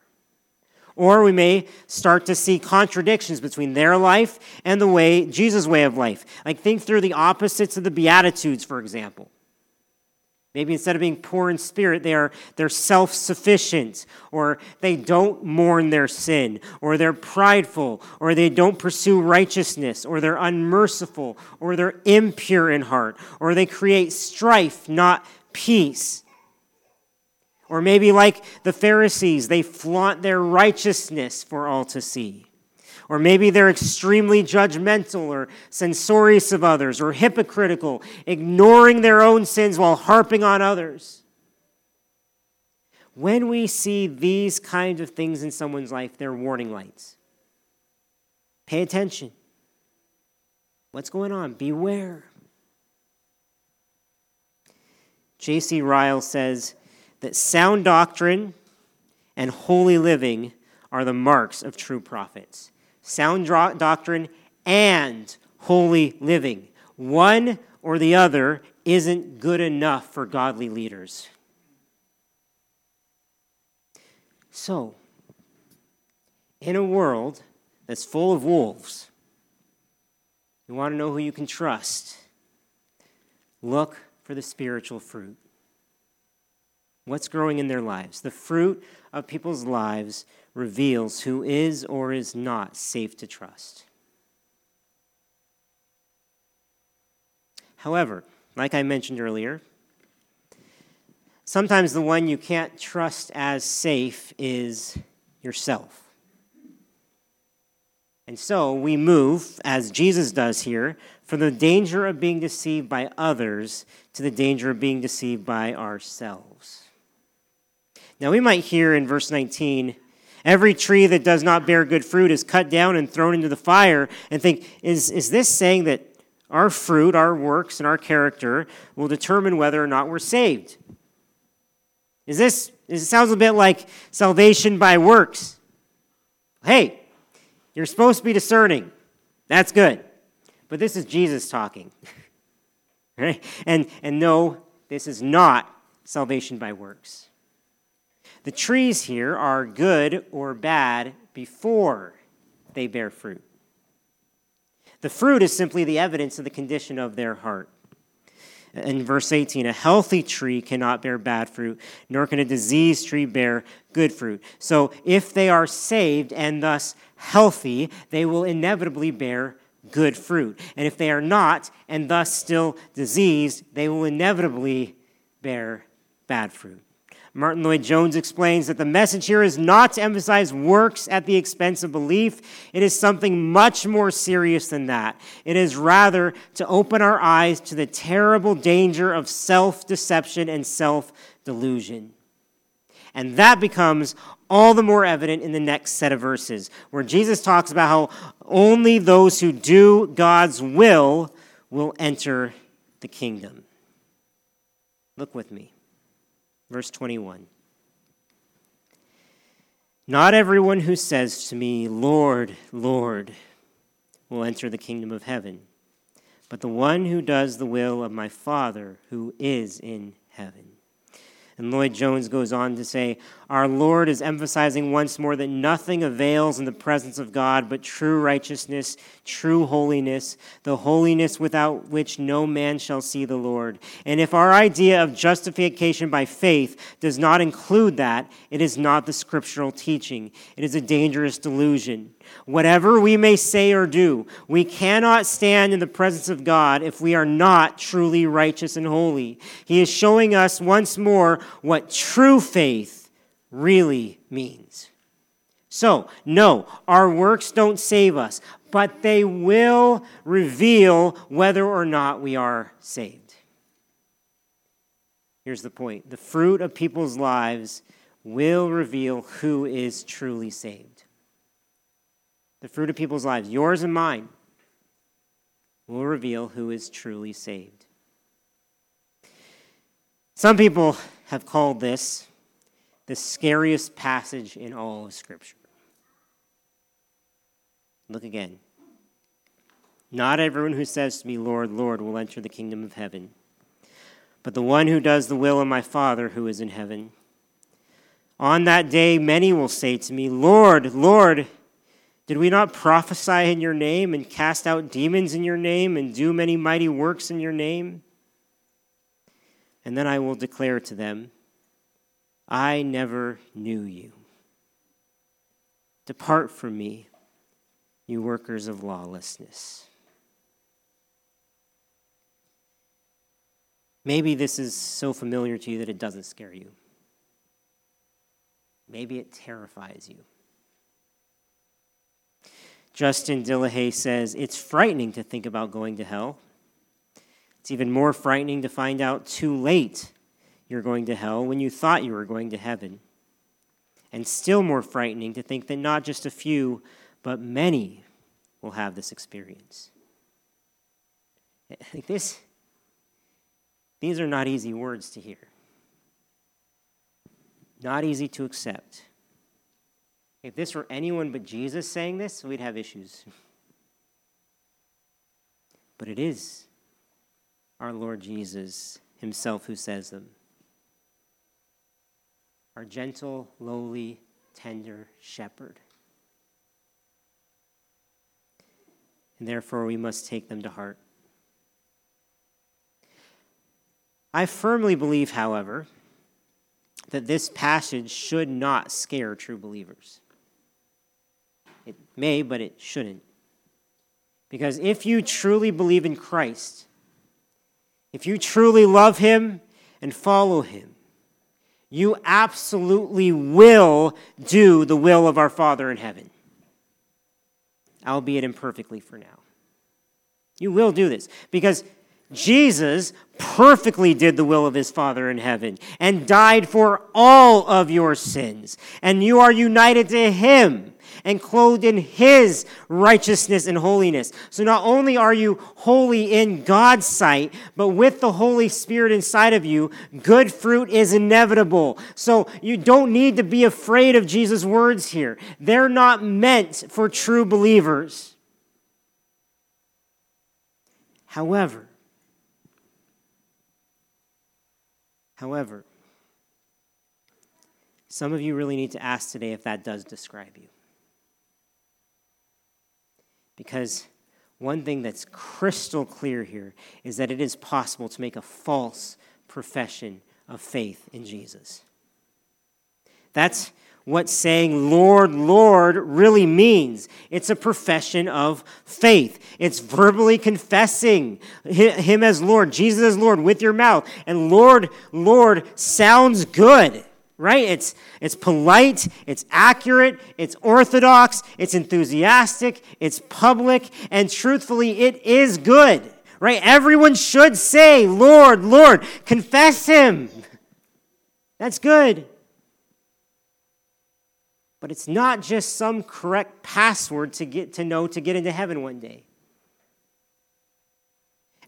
Or 0.96 1.22
we 1.22 1.32
may 1.32 1.66
start 1.86 2.26
to 2.26 2.34
see 2.34 2.58
contradictions 2.58 3.40
between 3.40 3.74
their 3.74 3.96
life 3.96 4.38
and 4.64 4.80
the 4.80 4.88
way 4.88 5.24
Jesus' 5.24 5.66
way 5.66 5.84
of 5.84 5.96
life. 5.96 6.24
Like 6.44 6.60
think 6.60 6.82
through 6.82 7.00
the 7.00 7.12
opposites 7.12 7.76
of 7.76 7.84
the 7.84 7.90
Beatitudes, 7.90 8.64
for 8.64 8.80
example. 8.80 9.30
Maybe 10.52 10.72
instead 10.72 10.96
of 10.96 11.00
being 11.00 11.14
poor 11.14 11.48
in 11.48 11.58
spirit, 11.58 12.02
they 12.02 12.12
are 12.12 12.32
they're 12.56 12.68
self-sufficient, 12.68 14.04
or 14.32 14.58
they 14.80 14.96
don't 14.96 15.44
mourn 15.44 15.90
their 15.90 16.08
sin, 16.08 16.58
or 16.80 16.96
they're 16.96 17.12
prideful, 17.12 18.02
or 18.18 18.34
they 18.34 18.48
don't 18.48 18.76
pursue 18.76 19.20
righteousness, 19.20 20.04
or 20.04 20.20
they're 20.20 20.36
unmerciful, 20.36 21.38
or 21.60 21.76
they're 21.76 22.00
impure 22.04 22.68
in 22.68 22.82
heart, 22.82 23.16
or 23.38 23.54
they 23.54 23.64
create 23.64 24.12
strife, 24.12 24.88
not 24.88 25.24
peace. 25.52 26.24
Or 27.70 27.80
maybe, 27.80 28.10
like 28.10 28.44
the 28.64 28.72
Pharisees, 28.72 29.46
they 29.46 29.62
flaunt 29.62 30.22
their 30.22 30.42
righteousness 30.42 31.44
for 31.44 31.68
all 31.68 31.84
to 31.86 32.00
see. 32.00 32.46
Or 33.08 33.20
maybe 33.20 33.50
they're 33.50 33.70
extremely 33.70 34.42
judgmental 34.42 35.28
or 35.28 35.46
censorious 35.70 36.50
of 36.50 36.64
others 36.64 37.00
or 37.00 37.12
hypocritical, 37.12 38.02
ignoring 38.26 39.02
their 39.02 39.22
own 39.22 39.46
sins 39.46 39.78
while 39.78 39.94
harping 39.94 40.42
on 40.42 40.60
others. 40.60 41.22
When 43.14 43.46
we 43.48 43.68
see 43.68 44.08
these 44.08 44.58
kinds 44.58 45.00
of 45.00 45.10
things 45.10 45.44
in 45.44 45.52
someone's 45.52 45.92
life, 45.92 46.18
they're 46.18 46.34
warning 46.34 46.72
lights. 46.72 47.16
Pay 48.66 48.82
attention. 48.82 49.30
What's 50.90 51.10
going 51.10 51.30
on? 51.30 51.52
Beware. 51.52 52.24
J.C. 55.38 55.82
Ryle 55.82 56.20
says, 56.20 56.74
that 57.20 57.36
sound 57.36 57.84
doctrine 57.84 58.54
and 59.36 59.50
holy 59.50 59.98
living 59.98 60.52
are 60.92 61.04
the 61.04 61.12
marks 61.12 61.62
of 61.62 61.76
true 61.76 62.00
prophets. 62.00 62.70
Sound 63.02 63.46
doctrine 63.46 64.28
and 64.66 65.36
holy 65.58 66.16
living. 66.20 66.68
One 66.96 67.58
or 67.82 67.98
the 67.98 68.14
other 68.14 68.62
isn't 68.84 69.38
good 69.38 69.60
enough 69.60 70.12
for 70.12 70.26
godly 70.26 70.68
leaders. 70.68 71.28
So, 74.50 74.94
in 76.60 76.76
a 76.76 76.84
world 76.84 77.42
that's 77.86 78.04
full 78.04 78.32
of 78.32 78.44
wolves, 78.44 79.10
you 80.68 80.74
want 80.74 80.92
to 80.92 80.96
know 80.96 81.10
who 81.10 81.18
you 81.18 81.32
can 81.32 81.46
trust. 81.46 82.16
Look 83.62 83.98
for 84.22 84.34
the 84.34 84.42
spiritual 84.42 85.00
fruit. 85.00 85.36
What's 87.04 87.28
growing 87.28 87.58
in 87.58 87.68
their 87.68 87.80
lives? 87.80 88.20
The 88.20 88.30
fruit 88.30 88.82
of 89.12 89.26
people's 89.26 89.64
lives 89.64 90.26
reveals 90.54 91.20
who 91.20 91.42
is 91.42 91.84
or 91.84 92.12
is 92.12 92.34
not 92.34 92.76
safe 92.76 93.16
to 93.18 93.26
trust. 93.26 93.84
However, 97.76 98.24
like 98.56 98.74
I 98.74 98.82
mentioned 98.82 99.20
earlier, 99.20 99.62
sometimes 101.44 101.92
the 101.92 102.02
one 102.02 102.28
you 102.28 102.36
can't 102.36 102.78
trust 102.78 103.30
as 103.34 103.64
safe 103.64 104.34
is 104.38 104.98
yourself. 105.42 106.02
And 108.26 108.38
so 108.38 108.72
we 108.72 108.96
move, 108.96 109.60
as 109.64 109.90
Jesus 109.90 110.30
does 110.30 110.62
here, 110.62 110.96
from 111.24 111.40
the 111.40 111.50
danger 111.50 112.06
of 112.06 112.20
being 112.20 112.38
deceived 112.38 112.88
by 112.88 113.10
others 113.16 113.86
to 114.12 114.22
the 114.22 114.30
danger 114.30 114.70
of 114.70 114.78
being 114.78 115.00
deceived 115.00 115.44
by 115.44 115.74
ourselves. 115.74 116.84
Now, 118.20 118.30
we 118.30 118.40
might 118.40 118.64
hear 118.64 118.94
in 118.94 119.06
verse 119.06 119.30
19, 119.30 119.96
every 120.44 120.74
tree 120.74 121.06
that 121.06 121.24
does 121.24 121.42
not 121.42 121.66
bear 121.66 121.86
good 121.86 122.04
fruit 122.04 122.30
is 122.30 122.44
cut 122.44 122.68
down 122.68 122.94
and 122.96 123.10
thrown 123.10 123.34
into 123.34 123.48
the 123.48 123.56
fire, 123.56 124.08
and 124.30 124.42
think, 124.42 124.68
is, 124.82 125.10
is 125.10 125.30
this 125.30 125.48
saying 125.48 125.84
that 125.84 126.06
our 126.50 126.68
fruit, 126.68 127.14
our 127.14 127.34
works, 127.34 127.80
and 127.80 127.86
our 127.86 127.96
character 127.96 128.66
will 128.94 129.08
determine 129.08 129.56
whether 129.56 129.82
or 129.82 129.86
not 129.86 130.08
we're 130.08 130.18
saved? 130.18 130.76
Is 132.26 132.36
this, 132.36 132.70
it 132.88 132.98
sounds 132.98 133.30
a 133.30 133.36
bit 133.36 133.52
like 133.52 133.88
salvation 134.10 134.78
by 134.78 134.98
works. 134.98 135.58
Hey, 136.64 137.00
you're 137.74 137.86
supposed 137.86 138.18
to 138.18 138.24
be 138.24 138.34
discerning. 138.34 138.92
That's 139.48 139.72
good. 139.72 140.04
But 140.68 140.78
this 140.78 140.94
is 140.94 141.06
Jesus 141.06 141.48
talking. 141.48 141.90
right? 143.18 143.42
And, 143.66 143.86
and 144.02 144.20
no, 144.20 144.58
this 144.88 145.06
is 145.06 145.22
not 145.22 145.74
salvation 146.04 146.58
by 146.58 146.74
works. 146.74 147.29
The 148.44 148.52
trees 148.52 149.02
here 149.02 149.36
are 149.36 149.66
good 149.66 150.24
or 150.32 150.54
bad 150.54 151.14
before 151.34 152.14
they 152.74 152.86
bear 152.86 153.10
fruit. 153.10 153.42
The 155.02 155.10
fruit 155.10 155.42
is 155.42 155.56
simply 155.56 155.84
the 155.84 155.98
evidence 155.98 156.38
of 156.38 156.44
the 156.44 156.50
condition 156.50 156.98
of 156.98 157.16
their 157.16 157.34
heart. 157.34 157.68
In 158.72 159.02
verse 159.02 159.32
18, 159.32 159.66
a 159.66 159.72
healthy 159.72 160.22
tree 160.22 160.62
cannot 160.62 161.02
bear 161.02 161.18
bad 161.18 161.50
fruit, 161.50 161.80
nor 162.08 162.26
can 162.26 162.38
a 162.38 162.44
diseased 162.44 163.08
tree 163.08 163.26
bear 163.26 163.64
good 163.92 164.12
fruit. 164.12 164.42
So, 164.60 164.92
if 165.04 165.34
they 165.34 165.48
are 165.48 165.66
saved 165.66 166.32
and 166.32 166.62
thus 166.62 166.94
healthy, 167.16 167.90
they 168.10 168.24
will 168.24 168.44
inevitably 168.44 169.10
bear 169.10 169.56
good 169.90 170.16
fruit. 170.16 170.60
And 170.76 170.86
if 170.86 170.96
they 170.96 171.10
are 171.10 171.20
not 171.20 171.70
and 171.88 172.08
thus 172.08 172.32
still 172.32 172.76
diseased, 172.94 173.64
they 173.72 173.88
will 173.88 174.04
inevitably 174.04 174.94
bear 175.42 175.84
bad 176.28 176.52
fruit. 176.52 176.82
Martyn 177.32 177.62
Lloyd-Jones 177.62 178.16
explains 178.16 178.66
that 178.66 178.76
the 178.76 178.84
message 178.84 179.26
here 179.26 179.42
is 179.42 179.56
not 179.56 179.92
to 179.92 180.02
emphasize 180.02 180.52
works 180.52 181.06
at 181.08 181.26
the 181.26 181.36
expense 181.36 181.84
of 181.84 181.92
belief. 181.92 182.70
It 182.72 182.82
is 182.82 182.98
something 182.98 183.52
much 183.52 183.86
more 183.86 184.10
serious 184.10 184.68
than 184.68 184.86
that. 184.86 185.20
It 185.44 185.56
is 185.56 185.76
rather 185.76 186.34
to 186.54 186.66
open 186.66 187.02
our 187.02 187.20
eyes 187.20 187.60
to 187.60 187.76
the 187.76 187.86
terrible 187.86 188.56
danger 188.56 189.12
of 189.12 189.28
self 189.28 189.86
deception 189.86 190.48
and 190.48 190.66
self 190.66 191.12
delusion. 191.44 192.14
And 193.14 193.36
that 193.36 193.60
becomes 193.60 194.16
all 194.48 194.74
the 194.74 194.82
more 194.82 195.04
evident 195.04 195.42
in 195.42 195.52
the 195.52 195.60
next 195.60 195.92
set 195.92 196.10
of 196.10 196.20
verses, 196.20 196.70
where 196.90 197.04
Jesus 197.04 197.42
talks 197.42 197.70
about 197.70 197.88
how 197.88 198.34
only 198.44 198.98
those 198.98 199.38
who 199.38 199.52
do 199.52 200.08
God's 200.08 200.60
will 200.60 201.32
will 201.70 201.94
enter 201.98 202.54
the 203.00 203.08
kingdom. 203.08 203.64
Look 205.16 205.34
with 205.34 205.52
me. 205.52 205.72
Verse 206.70 206.90
21. 206.90 207.46
Not 210.06 210.34
everyone 210.34 210.80
who 210.80 210.96
says 210.96 211.48
to 211.48 211.56
me, 211.56 211.88
Lord, 211.88 212.56
Lord, 212.72 213.32
will 214.28 214.44
enter 214.44 214.70
the 214.70 214.78
kingdom 214.78 215.12
of 215.12 215.24
heaven, 215.24 215.62
but 216.48 216.60
the 216.60 216.68
one 216.68 217.06
who 217.06 217.22
does 217.22 217.58
the 217.58 217.66
will 217.66 218.02
of 218.02 218.12
my 218.12 218.28
Father 218.28 218.98
who 219.10 219.34
is 219.38 219.78
in 219.78 220.14
heaven. 220.30 220.79
And 221.60 221.70
Lloyd-Jones 221.70 222.28
goes 222.28 222.54
on 222.54 222.74
to 222.76 222.84
say, 222.86 223.18
Our 223.50 223.68
Lord 223.68 224.08
is 224.08 224.22
emphasizing 224.22 224.92
once 224.92 225.18
more 225.18 225.36
that 225.36 225.48
nothing 225.48 226.02
avails 226.02 226.58
in 226.58 226.64
the 226.64 226.72
presence 226.72 227.18
of 227.18 227.32
God 227.32 227.68
but 227.68 227.82
true 227.82 228.18
righteousness, 228.18 228.96
true 229.26 229.66
holiness, 229.66 230.38
the 230.62 230.78
holiness 230.78 231.38
without 231.38 231.88
which 231.88 232.18
no 232.18 232.46
man 232.46 232.78
shall 232.78 233.02
see 233.02 233.26
the 233.26 233.36
Lord. 233.36 233.78
And 234.06 234.20
if 234.20 234.32
our 234.32 234.54
idea 234.54 235.04
of 235.04 235.14
justification 235.14 236.08
by 236.08 236.24
faith 236.24 236.96
does 236.98 237.18
not 237.18 237.42
include 237.42 237.98
that, 237.98 238.32
it 238.50 238.62
is 238.62 238.78
not 238.78 239.04
the 239.04 239.12
scriptural 239.12 239.70
teaching. 239.70 240.30
It 240.56 240.64
is 240.64 240.74
a 240.74 240.80
dangerous 240.80 241.36
delusion. 241.36 242.14
Whatever 242.46 243.00
we 243.00 243.16
may 243.16 243.36
say 243.36 243.72
or 243.72 243.86
do, 243.86 244.26
we 244.48 244.64
cannot 244.64 245.26
stand 245.26 245.72
in 245.72 245.80
the 245.80 245.86
presence 245.86 246.28
of 246.28 246.44
God 246.44 246.82
if 246.82 247.00
we 247.00 247.14
are 247.14 247.26
not 247.26 247.76
truly 247.76 248.26
righteous 248.26 248.76
and 248.76 248.86
holy. 248.86 249.38
He 249.64 249.80
is 249.80 249.90
showing 249.90 250.34
us 250.34 250.60
once 250.60 250.96
more 250.96 251.40
what 251.62 251.90
true 251.90 252.40
faith 252.40 253.10
really 253.50 254.20
means. 254.30 254.90
So, 255.68 256.08
no, 256.24 256.66
our 256.88 257.08
works 257.08 257.52
don't 257.52 257.78
save 257.78 258.16
us, 258.16 258.40
but 258.70 259.02
they 259.02 259.22
will 259.24 260.04
reveal 260.24 261.12
whether 261.28 261.64
or 261.64 261.84
not 261.84 262.20
we 262.20 262.34
are 262.34 262.72
saved. 262.80 263.34
Here's 265.44 265.62
the 265.62 265.70
point 265.70 266.10
the 266.10 266.16
fruit 266.16 266.60
of 266.60 266.74
people's 266.74 267.16
lives 267.16 267.82
will 268.24 268.68
reveal 268.70 269.22
who 269.22 269.64
is 269.64 270.04
truly 270.04 270.50
saved. 270.50 271.04
The 272.60 272.68
fruit 272.68 272.90
of 272.90 272.96
people's 272.96 273.24
lives, 273.24 273.48
yours 273.48 273.82
and 273.82 273.94
mine, 273.94 274.28
will 275.86 276.04
reveal 276.04 276.48
who 276.48 276.70
is 276.70 276.90
truly 276.90 277.32
saved. 277.32 277.86
Some 280.34 280.56
people 280.56 280.96
have 281.30 281.46
called 281.46 281.78
this 281.78 282.26
the 283.06 283.14
scariest 283.14 283.94
passage 283.94 284.56
in 284.56 284.72
all 284.72 285.06
of 285.06 285.12
Scripture. 285.12 285.56
Look 288.08 288.24
again. 288.24 288.58
Not 290.10 290.40
everyone 290.40 290.72
who 290.72 290.84
says 290.84 291.22
to 291.22 291.28
me, 291.28 291.38
Lord, 291.38 291.70
Lord, 291.70 292.00
will 292.00 292.18
enter 292.18 292.40
the 292.40 292.48
kingdom 292.48 292.82
of 292.82 292.94
heaven, 292.94 293.30
but 294.42 294.54
the 294.54 294.62
one 294.62 294.88
who 294.88 294.98
does 294.98 295.28
the 295.28 295.36
will 295.36 295.60
of 295.60 295.68
my 295.68 295.80
Father 295.80 296.30
who 296.30 296.48
is 296.48 296.60
in 296.60 296.70
heaven. 296.70 297.12
On 298.40 298.64
that 298.64 298.90
day, 298.90 299.16
many 299.16 299.52
will 299.52 299.68
say 299.68 299.96
to 299.98 300.12
me, 300.12 300.28
Lord, 300.28 300.94
Lord, 300.94 301.46
did 302.26 302.38
we 302.38 302.50
not 302.50 302.72
prophesy 302.72 303.52
in 303.52 303.60
your 303.60 303.74
name 303.74 304.14
and 304.14 304.28
cast 304.28 304.66
out 304.66 304.90
demons 304.90 305.34
in 305.34 305.44
your 305.44 305.56
name 305.56 305.96
and 305.96 306.12
do 306.12 306.32
many 306.32 306.56
mighty 306.56 306.88
works 306.88 307.30
in 307.30 307.38
your 307.38 307.52
name? 307.52 308.02
And 309.90 309.98
then 309.98 310.06
I 310.06 310.20
will 310.20 310.36
declare 310.36 310.78
to 310.78 310.94
them, 310.94 311.32
I 312.46 312.82
never 312.82 313.40
knew 313.56 313.80
you. 313.80 314.12
Depart 316.06 316.52
from 316.52 316.78
me 316.78 317.08
you 318.06 318.22
workers 318.22 318.68
of 318.68 318.84
lawlessness. 318.84 319.88
Maybe 324.04 324.36
this 324.36 324.60
is 324.60 324.76
so 324.76 325.12
familiar 325.12 325.58
to 325.58 325.72
you 325.72 325.78
that 325.78 325.88
it 325.88 325.98
doesn't 325.98 326.22
scare 326.22 326.54
you. 326.54 326.70
Maybe 328.88 329.18
it 329.18 329.32
terrifies 329.32 330.08
you. 330.08 330.22
Justin 332.92 333.42
Dillehay 333.42 333.92
says 333.92 334.36
it's 334.36 334.56
frightening 334.56 335.10
to 335.14 335.24
think 335.24 335.46
about 335.46 335.72
going 335.72 335.96
to 335.96 336.04
hell. 336.04 336.38
It's 337.60 337.70
even 337.70 337.90
more 337.90 338.12
frightening 338.12 338.62
to 338.62 338.68
find 338.68 339.00
out 339.00 339.26
too 339.26 339.56
late 339.56 340.12
you're 340.68 340.82
going 340.82 341.06
to 341.06 341.14
hell 341.14 341.44
when 341.44 341.60
you 341.60 341.68
thought 341.68 342.04
you 342.04 342.12
were 342.12 342.24
going 342.24 342.50
to 342.50 342.56
heaven. 342.56 343.00
And 344.12 344.26
still 344.26 344.62
more 344.62 344.82
frightening 344.82 345.34
to 345.34 345.42
think 345.42 345.66
that 345.66 345.76
not 345.76 346.04
just 346.04 346.26
a 346.26 346.30
few, 346.30 346.82
but 347.22 347.40
many 347.40 348.04
will 348.62 348.72
have 348.72 348.94
this 348.94 349.12
experience. 349.12 349.90
Like 351.94 352.06
this, 352.06 352.40
these 354.00 354.18
are 354.18 354.26
not 354.26 354.48
easy 354.48 354.74
words 354.74 355.10
to 355.10 355.20
hear, 355.20 355.36
not 357.82 358.02
easy 358.02 358.26
to 358.28 358.44
accept. 358.44 359.04
If 360.42 360.56
this 360.56 360.74
were 360.74 360.86
anyone 360.90 361.30
but 361.30 361.44
Jesus 361.44 361.88
saying 361.88 362.18
this, 362.18 362.42
we'd 362.42 362.60
have 362.60 362.76
issues. 362.76 363.24
But 365.98 366.08
it 366.08 366.18
is 366.18 366.64
our 367.80 367.92
Lord 367.92 368.20
Jesus 368.20 369.00
Himself 369.16 369.66
who 369.66 369.74
says 369.74 370.10
them. 370.10 370.28
Our 372.76 372.84
gentle, 372.84 373.50
lowly, 373.58 374.20
tender 374.54 375.08
shepherd. 375.18 375.80
and 379.40 379.48
therefore 379.48 379.86
we 379.86 379.96
must 379.96 380.26
take 380.26 380.48
them 380.48 380.62
to 380.62 380.68
heart. 380.68 380.98
I 384.32 384.46
firmly 384.46 384.94
believe, 384.94 385.32
however, 385.32 385.88
that 387.08 387.26
this 387.26 387.48
passage 387.48 388.10
should 388.10 388.48
not 388.48 388.92
scare 388.92 389.34
true 389.34 389.58
believers. 389.58 390.20
It 391.84 391.96
may, 392.16 392.42
but 392.42 392.60
it 392.60 392.74
shouldn't. 392.78 393.22
Because 394.48 394.78
if 394.78 395.04
you 395.04 395.22
truly 395.22 395.72
believe 395.72 396.04
in 396.04 396.14
Christ, 396.14 396.86
if 398.12 398.26
you 398.26 398.38
truly 398.38 398.86
love 398.86 399.18
Him 399.18 399.60
and 400.02 400.14
follow 400.14 400.62
Him, 400.62 400.94
you 401.88 402.16
absolutely 402.24 403.32
will 403.32 404.16
do 404.42 404.84
the 404.84 404.96
will 404.96 405.26
of 405.26 405.38
our 405.38 405.50
Father 405.50 405.90
in 405.90 405.96
heaven 405.96 406.30
albeit 408.06 408.44
imperfectly 408.44 409.00
for 409.00 409.18
now. 409.18 409.26
You 410.58 410.72
will 410.72 410.92
do 410.92 411.08
this 411.08 411.28
because 411.50 411.84
Jesus 412.32 413.12
perfectly 413.38 414.14
did 414.14 414.36
the 414.36 414.44
will 414.44 414.66
of 414.66 414.74
his 414.74 414.90
Father 414.90 415.30
in 415.30 415.38
heaven 415.38 415.78
and 415.98 416.26
died 416.26 416.68
for 416.68 417.02
all 417.14 417.66
of 417.66 417.90
your 417.90 418.14
sins. 418.14 418.76
And 419.02 419.24
you 419.24 419.40
are 419.40 419.50
united 419.50 420.08
to 420.10 420.30
him 420.30 420.92
and 421.24 421.40
clothed 421.40 421.84
in 421.84 421.98
his 421.98 422.66
righteousness 422.88 423.66
and 423.66 423.78
holiness. 423.78 424.32
So 424.50 424.64
not 424.64 424.84
only 424.84 425.16
are 425.16 425.34
you 425.34 425.58
holy 425.76 426.32
in 426.32 426.64
God's 426.64 427.06
sight, 427.06 427.52
but 427.76 427.88
with 427.88 428.20
the 428.20 428.32
Holy 428.32 428.68
Spirit 428.68 429.12
inside 429.12 429.52
of 429.52 429.64
you, 429.64 429.90
good 430.22 430.52
fruit 430.52 430.90
is 430.90 431.12
inevitable. 431.12 431.98
So 432.14 432.48
you 432.62 432.76
don't 432.76 433.12
need 433.12 433.36
to 433.36 433.42
be 433.42 433.64
afraid 433.64 434.16
of 434.16 434.26
Jesus' 434.26 434.64
words 434.64 435.10
here. 435.10 435.38
They're 435.58 435.88
not 435.88 436.22
meant 436.22 436.84
for 436.88 437.08
true 437.08 437.44
believers. 437.44 438.36
However, 441.26 441.86
however, 445.36 445.84
some 448.08 448.32
of 448.32 448.40
you 448.40 448.56
really 448.56 448.74
need 448.74 448.90
to 448.90 449.02
ask 449.02 449.30
today 449.30 449.52
if 449.52 449.62
that 449.62 449.84
does 449.84 450.02
describe 450.02 450.56
you. 450.56 450.69
Because 453.60 454.06
one 454.56 454.84
thing 454.84 455.02
that's 455.02 455.26
crystal 455.26 456.06
clear 456.06 456.44
here 456.44 456.72
is 457.04 457.18
that 457.18 457.30
it 457.30 457.42
is 457.42 457.56
possible 457.56 458.08
to 458.08 458.20
make 458.22 458.34
a 458.34 458.40
false 458.40 459.18
profession 459.48 460.22
of 460.48 460.62
faith 460.62 461.10
in 461.12 461.26
Jesus. 461.26 461.82
That's 463.34 463.70
what 464.06 464.30
saying 464.30 464.90
Lord, 464.90 465.32
Lord 465.32 465.96
really 465.96 466.46
means. 466.46 467.06
It's 467.28 467.50
a 467.50 467.54
profession 467.54 468.28
of 468.28 468.64
faith. 468.86 469.38
It's 469.58 469.80
verbally 469.80 470.38
confessing 470.38 471.38
Him 471.64 472.22
as 472.22 472.40
Lord, 472.40 472.72
Jesus 472.72 473.04
as 473.04 473.18
Lord 473.18 473.40
with 473.40 473.60
your 473.60 473.74
mouth. 473.74 474.08
And 474.26 474.50
Lord, 474.50 474.88
Lord 475.12 475.68
sounds 475.78 476.46
good 476.46 477.04
right? 477.40 477.64
It's, 477.64 477.94
it's 478.20 478.34
polite, 478.34 479.08
it's 479.26 479.46
accurate, 479.50 480.20
it's 480.36 480.54
orthodox, 480.60 481.42
it's 481.56 481.74
enthusiastic, 481.74 482.84
it's 483.00 483.20
public, 483.28 483.90
and 484.10 484.30
truthfully, 484.30 485.00
it 485.00 485.22
is 485.22 485.56
good, 485.56 486.02
right? 486.38 486.60
Everyone 486.62 487.14
should 487.14 487.56
say, 487.56 488.06
Lord, 488.06 488.62
Lord, 488.62 489.04
confess 489.24 489.86
Him. 489.86 490.28
That's 491.58 491.78
good. 491.78 492.26
But 494.80 494.90
it's 494.90 495.08
not 495.08 495.42
just 495.42 495.76
some 495.76 496.02
correct 496.02 496.62
password 496.62 497.32
to 497.34 497.46
get 497.46 497.74
to 497.74 497.84
know 497.84 498.06
to 498.06 498.20
get 498.20 498.36
into 498.36 498.52
heaven 498.52 498.82
one 498.82 499.00
day. 499.00 499.24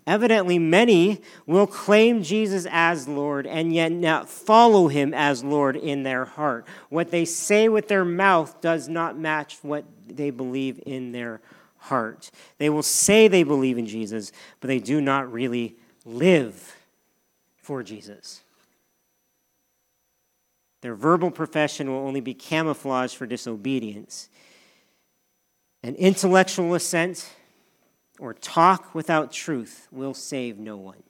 Evidently, 0.06 0.58
many 0.58 1.20
will 1.46 1.66
claim 1.66 2.22
Jesus 2.22 2.66
as 2.70 3.06
Lord 3.06 3.46
and 3.46 3.72
yet 3.72 3.92
not 3.92 4.28
follow 4.28 4.88
him 4.88 5.14
as 5.14 5.44
Lord 5.44 5.76
in 5.76 6.02
their 6.02 6.24
heart. 6.24 6.66
What 6.88 7.10
they 7.12 7.24
say 7.24 7.68
with 7.68 7.86
their 7.86 8.04
mouth 8.04 8.60
does 8.60 8.88
not 8.88 9.16
match 9.16 9.58
what 9.62 9.84
they 10.08 10.30
believe 10.30 10.80
in 10.84 11.12
their 11.12 11.40
heart. 11.76 12.30
They 12.58 12.68
will 12.68 12.82
say 12.82 13.28
they 13.28 13.44
believe 13.44 13.78
in 13.78 13.86
Jesus, 13.86 14.32
but 14.60 14.68
they 14.68 14.80
do 14.80 15.00
not 15.00 15.32
really 15.32 15.76
live 16.04 16.76
for 17.56 17.84
Jesus. 17.84 18.42
Their 20.80 20.96
verbal 20.96 21.30
profession 21.30 21.88
will 21.88 22.00
only 22.00 22.20
be 22.20 22.34
camouflage 22.34 23.14
for 23.14 23.24
disobedience. 23.24 24.28
An 25.84 25.94
intellectual 25.94 26.74
assent 26.74 27.28
or 28.22 28.32
talk 28.32 28.94
without 28.94 29.32
truth 29.32 29.88
will 29.90 30.14
save 30.14 30.56
no 30.56 30.76
one. 30.76 31.02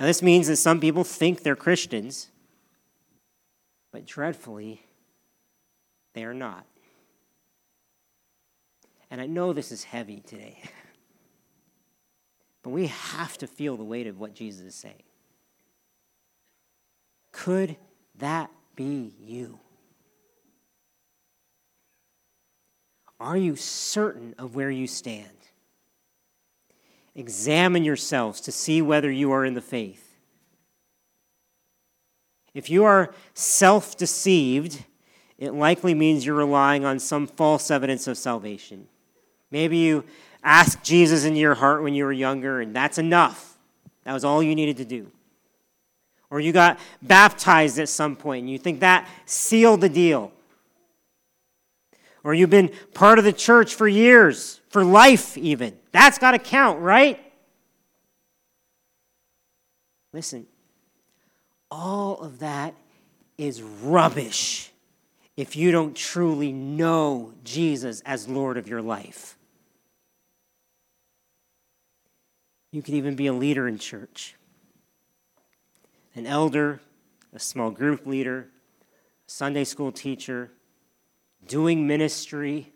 Now, 0.00 0.06
this 0.06 0.22
means 0.22 0.46
that 0.46 0.56
some 0.56 0.80
people 0.80 1.04
think 1.04 1.42
they're 1.42 1.54
Christians, 1.54 2.30
but 3.92 4.06
dreadfully, 4.06 4.80
they 6.14 6.24
are 6.24 6.32
not. 6.32 6.64
And 9.10 9.20
I 9.20 9.26
know 9.26 9.52
this 9.52 9.70
is 9.70 9.84
heavy 9.84 10.20
today, 10.20 10.62
but 12.62 12.70
we 12.70 12.86
have 12.86 13.36
to 13.36 13.46
feel 13.46 13.76
the 13.76 13.84
weight 13.84 14.06
of 14.06 14.18
what 14.18 14.32
Jesus 14.34 14.62
is 14.62 14.74
saying. 14.74 15.02
Could 17.32 17.76
that 18.16 18.50
be 18.76 19.12
you? 19.20 19.60
Are 23.22 23.36
you 23.36 23.54
certain 23.54 24.34
of 24.36 24.56
where 24.56 24.70
you 24.70 24.88
stand? 24.88 25.28
Examine 27.14 27.84
yourselves 27.84 28.40
to 28.40 28.52
see 28.52 28.82
whether 28.82 29.12
you 29.12 29.30
are 29.30 29.44
in 29.44 29.54
the 29.54 29.60
faith. 29.60 30.16
If 32.52 32.68
you 32.68 32.82
are 32.82 33.14
self 33.32 33.96
deceived, 33.96 34.84
it 35.38 35.54
likely 35.54 35.94
means 35.94 36.26
you're 36.26 36.34
relying 36.34 36.84
on 36.84 36.98
some 36.98 37.28
false 37.28 37.70
evidence 37.70 38.08
of 38.08 38.18
salvation. 38.18 38.88
Maybe 39.52 39.76
you 39.76 40.02
asked 40.42 40.82
Jesus 40.82 41.24
into 41.24 41.38
your 41.38 41.54
heart 41.54 41.84
when 41.84 41.94
you 41.94 42.04
were 42.04 42.12
younger, 42.12 42.60
and 42.60 42.74
that's 42.74 42.98
enough. 42.98 43.56
That 44.02 44.14
was 44.14 44.24
all 44.24 44.42
you 44.42 44.56
needed 44.56 44.78
to 44.78 44.84
do. 44.84 45.12
Or 46.28 46.40
you 46.40 46.50
got 46.50 46.80
baptized 47.00 47.78
at 47.78 47.88
some 47.88 48.16
point, 48.16 48.40
and 48.40 48.50
you 48.50 48.58
think 48.58 48.80
that 48.80 49.08
sealed 49.26 49.80
the 49.80 49.88
deal. 49.88 50.32
Or 52.24 52.34
you've 52.34 52.50
been 52.50 52.70
part 52.94 53.18
of 53.18 53.24
the 53.24 53.32
church 53.32 53.74
for 53.74 53.88
years, 53.88 54.60
for 54.68 54.84
life 54.84 55.36
even. 55.36 55.76
That's 55.90 56.18
got 56.18 56.32
to 56.32 56.38
count, 56.38 56.80
right? 56.80 57.18
Listen, 60.12 60.46
all 61.70 62.18
of 62.20 62.40
that 62.40 62.74
is 63.38 63.62
rubbish 63.62 64.70
if 65.36 65.56
you 65.56 65.72
don't 65.72 65.96
truly 65.96 66.52
know 66.52 67.32
Jesus 67.44 68.02
as 68.02 68.28
Lord 68.28 68.56
of 68.56 68.68
your 68.68 68.82
life. 68.82 69.36
You 72.70 72.82
could 72.82 72.94
even 72.94 73.16
be 73.16 73.26
a 73.26 73.32
leader 73.32 73.68
in 73.68 73.78
church 73.78 74.36
an 76.14 76.26
elder, 76.26 76.78
a 77.32 77.38
small 77.38 77.70
group 77.70 78.06
leader, 78.06 78.48
a 79.26 79.30
Sunday 79.30 79.64
school 79.64 79.90
teacher, 79.90 80.50
doing 81.46 81.86
ministry. 81.86 82.72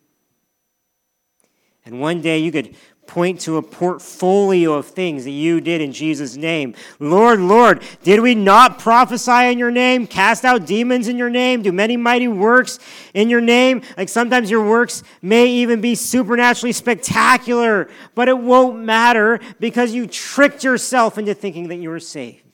And 1.84 2.00
one 2.00 2.20
day 2.20 2.38
you 2.38 2.50
could 2.50 2.74
point 3.06 3.40
to 3.40 3.56
a 3.56 3.62
portfolio 3.62 4.72
of 4.74 4.86
things 4.86 5.24
that 5.24 5.30
you 5.30 5.60
did 5.60 5.80
in 5.80 5.92
Jesus' 5.92 6.36
name. 6.36 6.74
Lord, 6.98 7.38
Lord, 7.40 7.82
did 8.02 8.20
we 8.20 8.34
not 8.34 8.78
prophesy 8.78 9.50
in 9.50 9.58
your 9.58 9.70
name, 9.70 10.06
cast 10.06 10.44
out 10.44 10.66
demons 10.66 11.08
in 11.08 11.16
your 11.16 11.30
name, 11.30 11.62
do 11.62 11.72
many 11.72 11.96
mighty 11.96 12.28
works 12.28 12.78
in 13.14 13.30
your 13.30 13.40
name? 13.40 13.82
Like 13.96 14.08
sometimes 14.08 14.50
your 14.50 14.66
works 14.66 15.02
may 15.22 15.46
even 15.46 15.80
be 15.80 15.94
supernaturally 15.94 16.72
spectacular, 16.72 17.88
but 18.14 18.28
it 18.28 18.38
won't 18.38 18.80
matter 18.80 19.40
because 19.60 19.94
you 19.94 20.06
tricked 20.06 20.64
yourself 20.64 21.18
into 21.18 21.34
thinking 21.34 21.68
that 21.68 21.76
you 21.76 21.90
were 21.90 22.00
saved. 22.00 22.45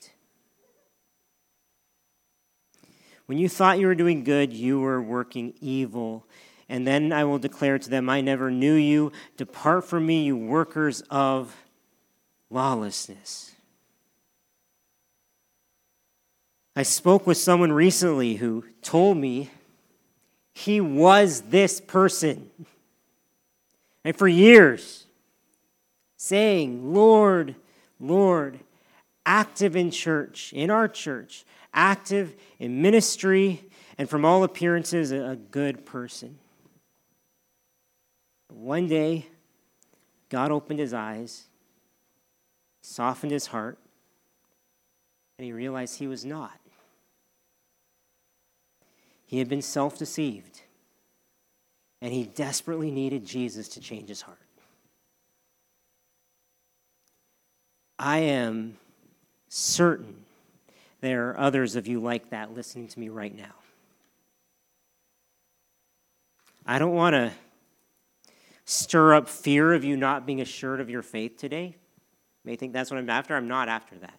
When 3.33 3.39
you 3.39 3.49
thought 3.49 3.79
you 3.79 3.87
were 3.87 3.95
doing 3.95 4.23
good, 4.23 4.53
you 4.53 4.79
were 4.79 5.01
working 5.01 5.55
evil. 5.59 6.23
And 6.69 6.85
then 6.85 7.11
I 7.11 7.23
will 7.23 7.39
declare 7.39 7.79
to 7.79 7.89
them, 7.89 8.07
I 8.07 8.21
never 8.21 8.51
knew 8.51 8.75
you. 8.75 9.11
Depart 9.37 9.85
from 9.85 10.05
me, 10.05 10.21
you 10.21 10.37
workers 10.37 11.01
of 11.09 11.55
lawlessness. 12.51 13.55
I 16.75 16.83
spoke 16.83 17.25
with 17.25 17.37
someone 17.37 17.71
recently 17.71 18.35
who 18.35 18.65
told 18.83 19.17
me 19.17 19.49
he 20.53 20.79
was 20.79 21.41
this 21.41 21.81
person. 21.81 22.51
And 24.03 24.15
for 24.15 24.27
years, 24.27 25.07
saying, 26.17 26.93
Lord, 26.93 27.55
Lord, 27.99 28.59
active 29.25 29.75
in 29.75 29.89
church, 29.89 30.53
in 30.53 30.69
our 30.69 30.87
church, 30.87 31.45
active 31.73 32.35
in 32.59 32.81
ministry, 32.81 33.63
and 33.97 34.09
from 34.09 34.25
all 34.25 34.43
appearances, 34.43 35.11
a 35.11 35.37
good 35.51 35.85
person. 35.85 36.39
One 38.49 38.87
day, 38.87 39.27
God 40.29 40.51
opened 40.51 40.79
his 40.79 40.93
eyes, 40.93 41.45
softened 42.81 43.31
his 43.31 43.47
heart, 43.47 43.77
and 45.37 45.45
he 45.45 45.53
realized 45.53 45.99
he 45.99 46.07
was 46.07 46.23
not. 46.23 46.59
He 49.25 49.39
had 49.39 49.49
been 49.49 49.61
self 49.61 49.97
deceived, 49.97 50.61
and 52.01 52.13
he 52.13 52.23
desperately 52.23 52.91
needed 52.91 53.25
Jesus 53.25 53.67
to 53.69 53.79
change 53.79 54.09
his 54.09 54.21
heart. 54.21 54.37
I 57.97 58.19
am 58.19 58.77
certain 59.49 60.22
there 61.03 61.31
are 61.31 61.39
others 61.39 61.75
of 61.75 61.85
you 61.85 61.99
like 61.99 62.29
that 62.29 62.53
listening 62.53 62.87
to 62.87 62.97
me 62.97 63.09
right 63.09 63.35
now. 63.35 63.53
I 66.65 66.79
don't 66.79 66.93
want 66.93 67.13
to 67.13 67.33
stir 68.63 69.13
up 69.13 69.27
fear 69.27 69.73
of 69.73 69.83
you 69.83 69.97
not 69.97 70.25
being 70.25 70.39
assured 70.39 70.79
of 70.79 70.89
your 70.89 71.01
faith 71.01 71.35
today. 71.35 71.65
You 71.65 72.45
may 72.45 72.55
think 72.55 72.71
that's 72.71 72.89
what 72.89 72.97
I'm 72.97 73.09
after. 73.09 73.35
I'm 73.35 73.49
not 73.49 73.67
after 73.67 73.95
that. 73.97 74.17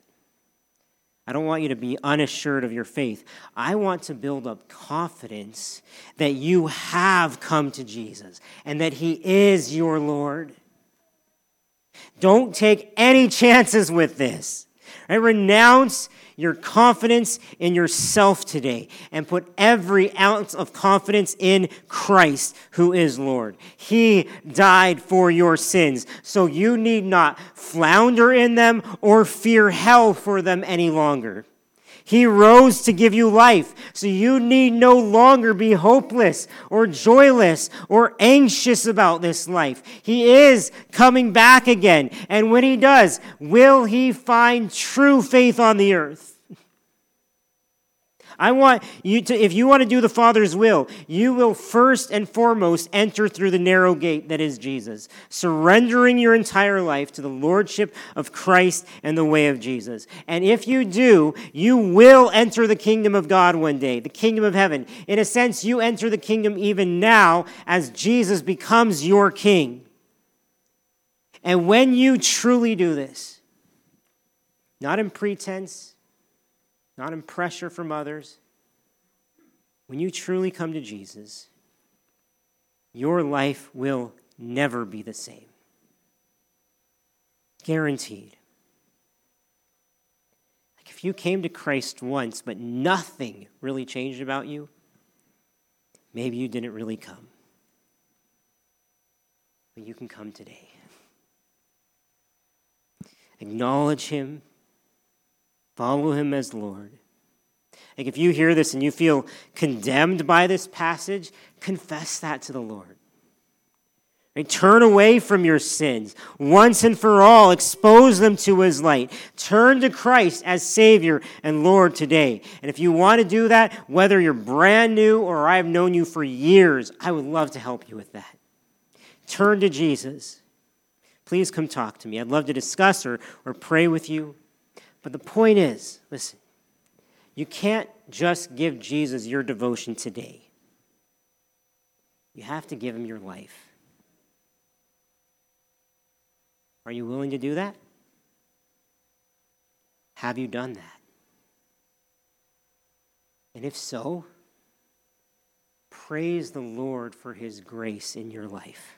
I 1.26 1.32
don't 1.32 1.46
want 1.46 1.62
you 1.62 1.70
to 1.70 1.76
be 1.76 1.96
unassured 2.04 2.64
of 2.64 2.72
your 2.72 2.84
faith. 2.84 3.24
I 3.56 3.76
want 3.76 4.02
to 4.04 4.14
build 4.14 4.46
up 4.46 4.68
confidence 4.68 5.80
that 6.18 6.34
you 6.34 6.66
have 6.66 7.40
come 7.40 7.70
to 7.72 7.84
Jesus 7.84 8.42
and 8.66 8.78
that 8.82 8.92
He 8.92 9.12
is 9.24 9.74
your 9.74 9.98
Lord. 9.98 10.52
Don't 12.20 12.54
take 12.54 12.92
any 12.98 13.28
chances 13.28 13.90
with 13.90 14.18
this. 14.18 14.66
Right? 15.08 15.16
Renounce 15.16 16.08
your 16.36 16.54
confidence 16.54 17.38
in 17.58 17.74
yourself 17.74 18.44
today 18.44 18.88
and 19.12 19.28
put 19.28 19.46
every 19.56 20.16
ounce 20.16 20.54
of 20.54 20.72
confidence 20.72 21.36
in 21.38 21.68
Christ, 21.88 22.56
who 22.72 22.92
is 22.92 23.18
Lord. 23.18 23.56
He 23.76 24.28
died 24.46 25.00
for 25.00 25.30
your 25.30 25.56
sins, 25.56 26.06
so 26.22 26.46
you 26.46 26.76
need 26.76 27.04
not 27.04 27.38
flounder 27.54 28.32
in 28.32 28.56
them 28.56 28.82
or 29.00 29.24
fear 29.24 29.70
hell 29.70 30.12
for 30.12 30.42
them 30.42 30.64
any 30.66 30.90
longer. 30.90 31.44
He 32.06 32.26
rose 32.26 32.82
to 32.82 32.92
give 32.92 33.14
you 33.14 33.30
life, 33.30 33.74
so 33.94 34.06
you 34.06 34.38
need 34.38 34.74
no 34.74 34.98
longer 34.98 35.54
be 35.54 35.72
hopeless 35.72 36.46
or 36.68 36.86
joyless 36.86 37.70
or 37.88 38.14
anxious 38.20 38.84
about 38.86 39.22
this 39.22 39.48
life. 39.48 39.82
He 40.02 40.30
is 40.30 40.70
coming 40.92 41.32
back 41.32 41.66
again, 41.66 42.10
and 42.28 42.50
when 42.50 42.62
he 42.62 42.76
does, 42.76 43.20
will 43.40 43.84
he 43.84 44.12
find 44.12 44.70
true 44.70 45.22
faith 45.22 45.58
on 45.58 45.78
the 45.78 45.94
earth? 45.94 46.33
I 48.38 48.52
want 48.52 48.82
you 49.02 49.20
to, 49.22 49.34
if 49.34 49.52
you 49.52 49.66
want 49.66 49.82
to 49.82 49.88
do 49.88 50.00
the 50.00 50.08
Father's 50.08 50.56
will, 50.56 50.88
you 51.06 51.34
will 51.34 51.54
first 51.54 52.10
and 52.10 52.28
foremost 52.28 52.88
enter 52.92 53.28
through 53.28 53.50
the 53.50 53.58
narrow 53.58 53.94
gate 53.94 54.28
that 54.28 54.40
is 54.40 54.58
Jesus, 54.58 55.08
surrendering 55.28 56.18
your 56.18 56.34
entire 56.34 56.80
life 56.80 57.12
to 57.12 57.22
the 57.22 57.28
Lordship 57.28 57.94
of 58.16 58.32
Christ 58.32 58.86
and 59.02 59.16
the 59.16 59.24
way 59.24 59.48
of 59.48 59.60
Jesus. 59.60 60.06
And 60.26 60.44
if 60.44 60.66
you 60.66 60.84
do, 60.84 61.34
you 61.52 61.76
will 61.76 62.30
enter 62.30 62.66
the 62.66 62.76
kingdom 62.76 63.14
of 63.14 63.28
God 63.28 63.56
one 63.56 63.78
day, 63.78 64.00
the 64.00 64.08
kingdom 64.08 64.44
of 64.44 64.54
heaven. 64.54 64.86
In 65.06 65.18
a 65.18 65.24
sense, 65.24 65.64
you 65.64 65.80
enter 65.80 66.10
the 66.10 66.18
kingdom 66.18 66.58
even 66.58 67.00
now 67.00 67.46
as 67.66 67.90
Jesus 67.90 68.42
becomes 68.42 69.06
your 69.06 69.30
king. 69.30 69.84
And 71.42 71.68
when 71.68 71.94
you 71.94 72.16
truly 72.16 72.74
do 72.74 72.94
this, 72.94 73.40
not 74.80 74.98
in 74.98 75.10
pretense, 75.10 75.93
not 76.96 77.12
in 77.12 77.22
pressure 77.22 77.70
from 77.70 77.90
others. 77.90 78.38
When 79.86 79.98
you 79.98 80.10
truly 80.10 80.50
come 80.50 80.72
to 80.72 80.80
Jesus, 80.80 81.48
your 82.92 83.22
life 83.22 83.70
will 83.74 84.12
never 84.38 84.84
be 84.84 85.02
the 85.02 85.12
same. 85.12 85.46
Guaranteed. 87.64 88.36
Like 90.76 90.90
if 90.90 91.04
you 91.04 91.12
came 91.12 91.42
to 91.42 91.48
Christ 91.48 92.02
once, 92.02 92.42
but 92.42 92.58
nothing 92.58 93.48
really 93.60 93.84
changed 93.84 94.20
about 94.20 94.46
you, 94.46 94.68
maybe 96.12 96.36
you 96.36 96.48
didn't 96.48 96.72
really 96.72 96.96
come. 96.96 97.28
But 99.74 99.86
you 99.86 99.94
can 99.94 100.08
come 100.08 100.30
today. 100.30 100.68
Acknowledge 103.40 104.08
Him 104.08 104.42
Follow 105.74 106.12
him 106.12 106.32
as 106.32 106.54
Lord. 106.54 106.92
Like 107.96 108.06
if 108.06 108.18
you 108.18 108.30
hear 108.30 108.54
this 108.54 108.74
and 108.74 108.82
you 108.82 108.90
feel 108.90 109.26
condemned 109.54 110.26
by 110.26 110.46
this 110.46 110.66
passage, 110.66 111.30
confess 111.60 112.18
that 112.20 112.42
to 112.42 112.52
the 112.52 112.60
Lord. 112.60 112.96
Right? 114.36 114.48
Turn 114.48 114.82
away 114.82 115.20
from 115.20 115.44
your 115.44 115.60
sins 115.60 116.16
once 116.38 116.82
and 116.82 116.98
for 116.98 117.22
all. 117.22 117.52
Expose 117.52 118.18
them 118.18 118.34
to 118.38 118.60
his 118.60 118.82
light. 118.82 119.12
Turn 119.36 119.80
to 119.80 119.90
Christ 119.90 120.42
as 120.44 120.64
Savior 120.64 121.22
and 121.44 121.62
Lord 121.62 121.94
today. 121.94 122.42
And 122.60 122.68
if 122.68 122.80
you 122.80 122.90
want 122.90 123.20
to 123.20 123.28
do 123.28 123.46
that, 123.46 123.72
whether 123.88 124.20
you're 124.20 124.32
brand 124.32 124.96
new 124.96 125.20
or 125.20 125.46
I've 125.46 125.66
known 125.66 125.94
you 125.94 126.04
for 126.04 126.24
years, 126.24 126.90
I 127.00 127.12
would 127.12 127.24
love 127.24 127.52
to 127.52 127.60
help 127.60 127.88
you 127.88 127.96
with 127.96 128.12
that. 128.12 128.36
Turn 129.28 129.60
to 129.60 129.68
Jesus. 129.68 130.42
Please 131.24 131.52
come 131.52 131.68
talk 131.68 131.98
to 131.98 132.08
me. 132.08 132.18
I'd 132.18 132.26
love 132.26 132.46
to 132.46 132.52
discuss 132.52 133.06
or, 133.06 133.20
or 133.44 133.54
pray 133.54 133.86
with 133.86 134.10
you. 134.10 134.34
But 135.04 135.12
the 135.12 135.18
point 135.18 135.58
is 135.58 136.00
listen, 136.10 136.40
you 137.36 137.46
can't 137.46 137.88
just 138.10 138.56
give 138.56 138.80
Jesus 138.80 139.26
your 139.26 139.44
devotion 139.44 139.94
today. 139.94 140.48
you 142.34 142.42
have 142.42 142.66
to 142.66 142.74
give 142.74 142.96
him 142.96 143.06
your 143.06 143.20
life. 143.20 143.54
Are 146.86 146.90
you 146.90 147.06
willing 147.06 147.30
to 147.30 147.38
do 147.38 147.54
that? 147.54 147.76
Have 150.16 150.38
you 150.38 150.48
done 150.48 150.72
that? 150.72 151.00
And 153.54 153.64
if 153.64 153.76
so, 153.76 154.24
praise 155.90 156.50
the 156.50 156.60
Lord 156.60 157.14
for 157.14 157.34
his 157.34 157.60
grace 157.60 158.16
in 158.16 158.30
your 158.30 158.48
life. 158.48 158.96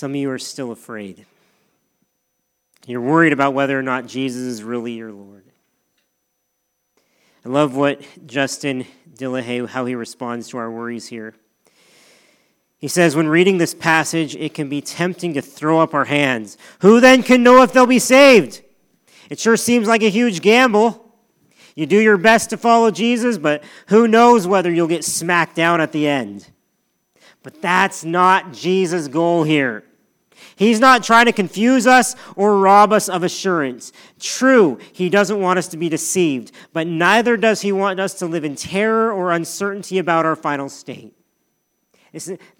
Some 0.00 0.12
of 0.12 0.16
you 0.16 0.30
are 0.30 0.38
still 0.38 0.72
afraid. 0.72 1.26
You're 2.86 3.02
worried 3.02 3.34
about 3.34 3.52
whether 3.52 3.78
or 3.78 3.82
not 3.82 4.06
Jesus 4.06 4.40
is 4.40 4.62
really 4.62 4.92
your 4.92 5.12
Lord. 5.12 5.44
I 7.44 7.50
love 7.50 7.76
what 7.76 8.00
Justin 8.24 8.86
Dillehay, 9.14 9.68
how 9.68 9.84
he 9.84 9.94
responds 9.94 10.48
to 10.48 10.56
our 10.56 10.70
worries 10.70 11.08
here. 11.08 11.34
He 12.78 12.88
says, 12.88 13.14
when 13.14 13.28
reading 13.28 13.58
this 13.58 13.74
passage, 13.74 14.34
it 14.36 14.54
can 14.54 14.70
be 14.70 14.80
tempting 14.80 15.34
to 15.34 15.42
throw 15.42 15.80
up 15.80 15.92
our 15.92 16.06
hands. 16.06 16.56
Who 16.78 16.98
then 17.00 17.22
can 17.22 17.42
know 17.42 17.62
if 17.62 17.74
they'll 17.74 17.84
be 17.84 17.98
saved? 17.98 18.62
It 19.28 19.38
sure 19.38 19.58
seems 19.58 19.86
like 19.86 20.02
a 20.02 20.08
huge 20.08 20.40
gamble. 20.40 21.14
You 21.74 21.84
do 21.84 22.00
your 22.00 22.16
best 22.16 22.48
to 22.48 22.56
follow 22.56 22.90
Jesus, 22.90 23.36
but 23.36 23.62
who 23.88 24.08
knows 24.08 24.46
whether 24.46 24.72
you'll 24.72 24.86
get 24.86 25.04
smacked 25.04 25.56
down 25.56 25.82
at 25.82 25.92
the 25.92 26.08
end. 26.08 26.48
But 27.42 27.60
that's 27.60 28.02
not 28.02 28.54
Jesus' 28.54 29.06
goal 29.06 29.42
here. 29.42 29.84
He's 30.60 30.78
not 30.78 31.02
trying 31.02 31.24
to 31.24 31.32
confuse 31.32 31.86
us 31.86 32.14
or 32.36 32.58
rob 32.58 32.92
us 32.92 33.08
of 33.08 33.22
assurance. 33.22 33.92
True, 34.18 34.78
he 34.92 35.08
doesn't 35.08 35.40
want 35.40 35.58
us 35.58 35.68
to 35.68 35.78
be 35.78 35.88
deceived, 35.88 36.52
but 36.74 36.86
neither 36.86 37.38
does 37.38 37.62
he 37.62 37.72
want 37.72 37.98
us 37.98 38.12
to 38.18 38.26
live 38.26 38.44
in 38.44 38.56
terror 38.56 39.10
or 39.10 39.32
uncertainty 39.32 39.96
about 39.96 40.26
our 40.26 40.36
final 40.36 40.68
state. 40.68 41.14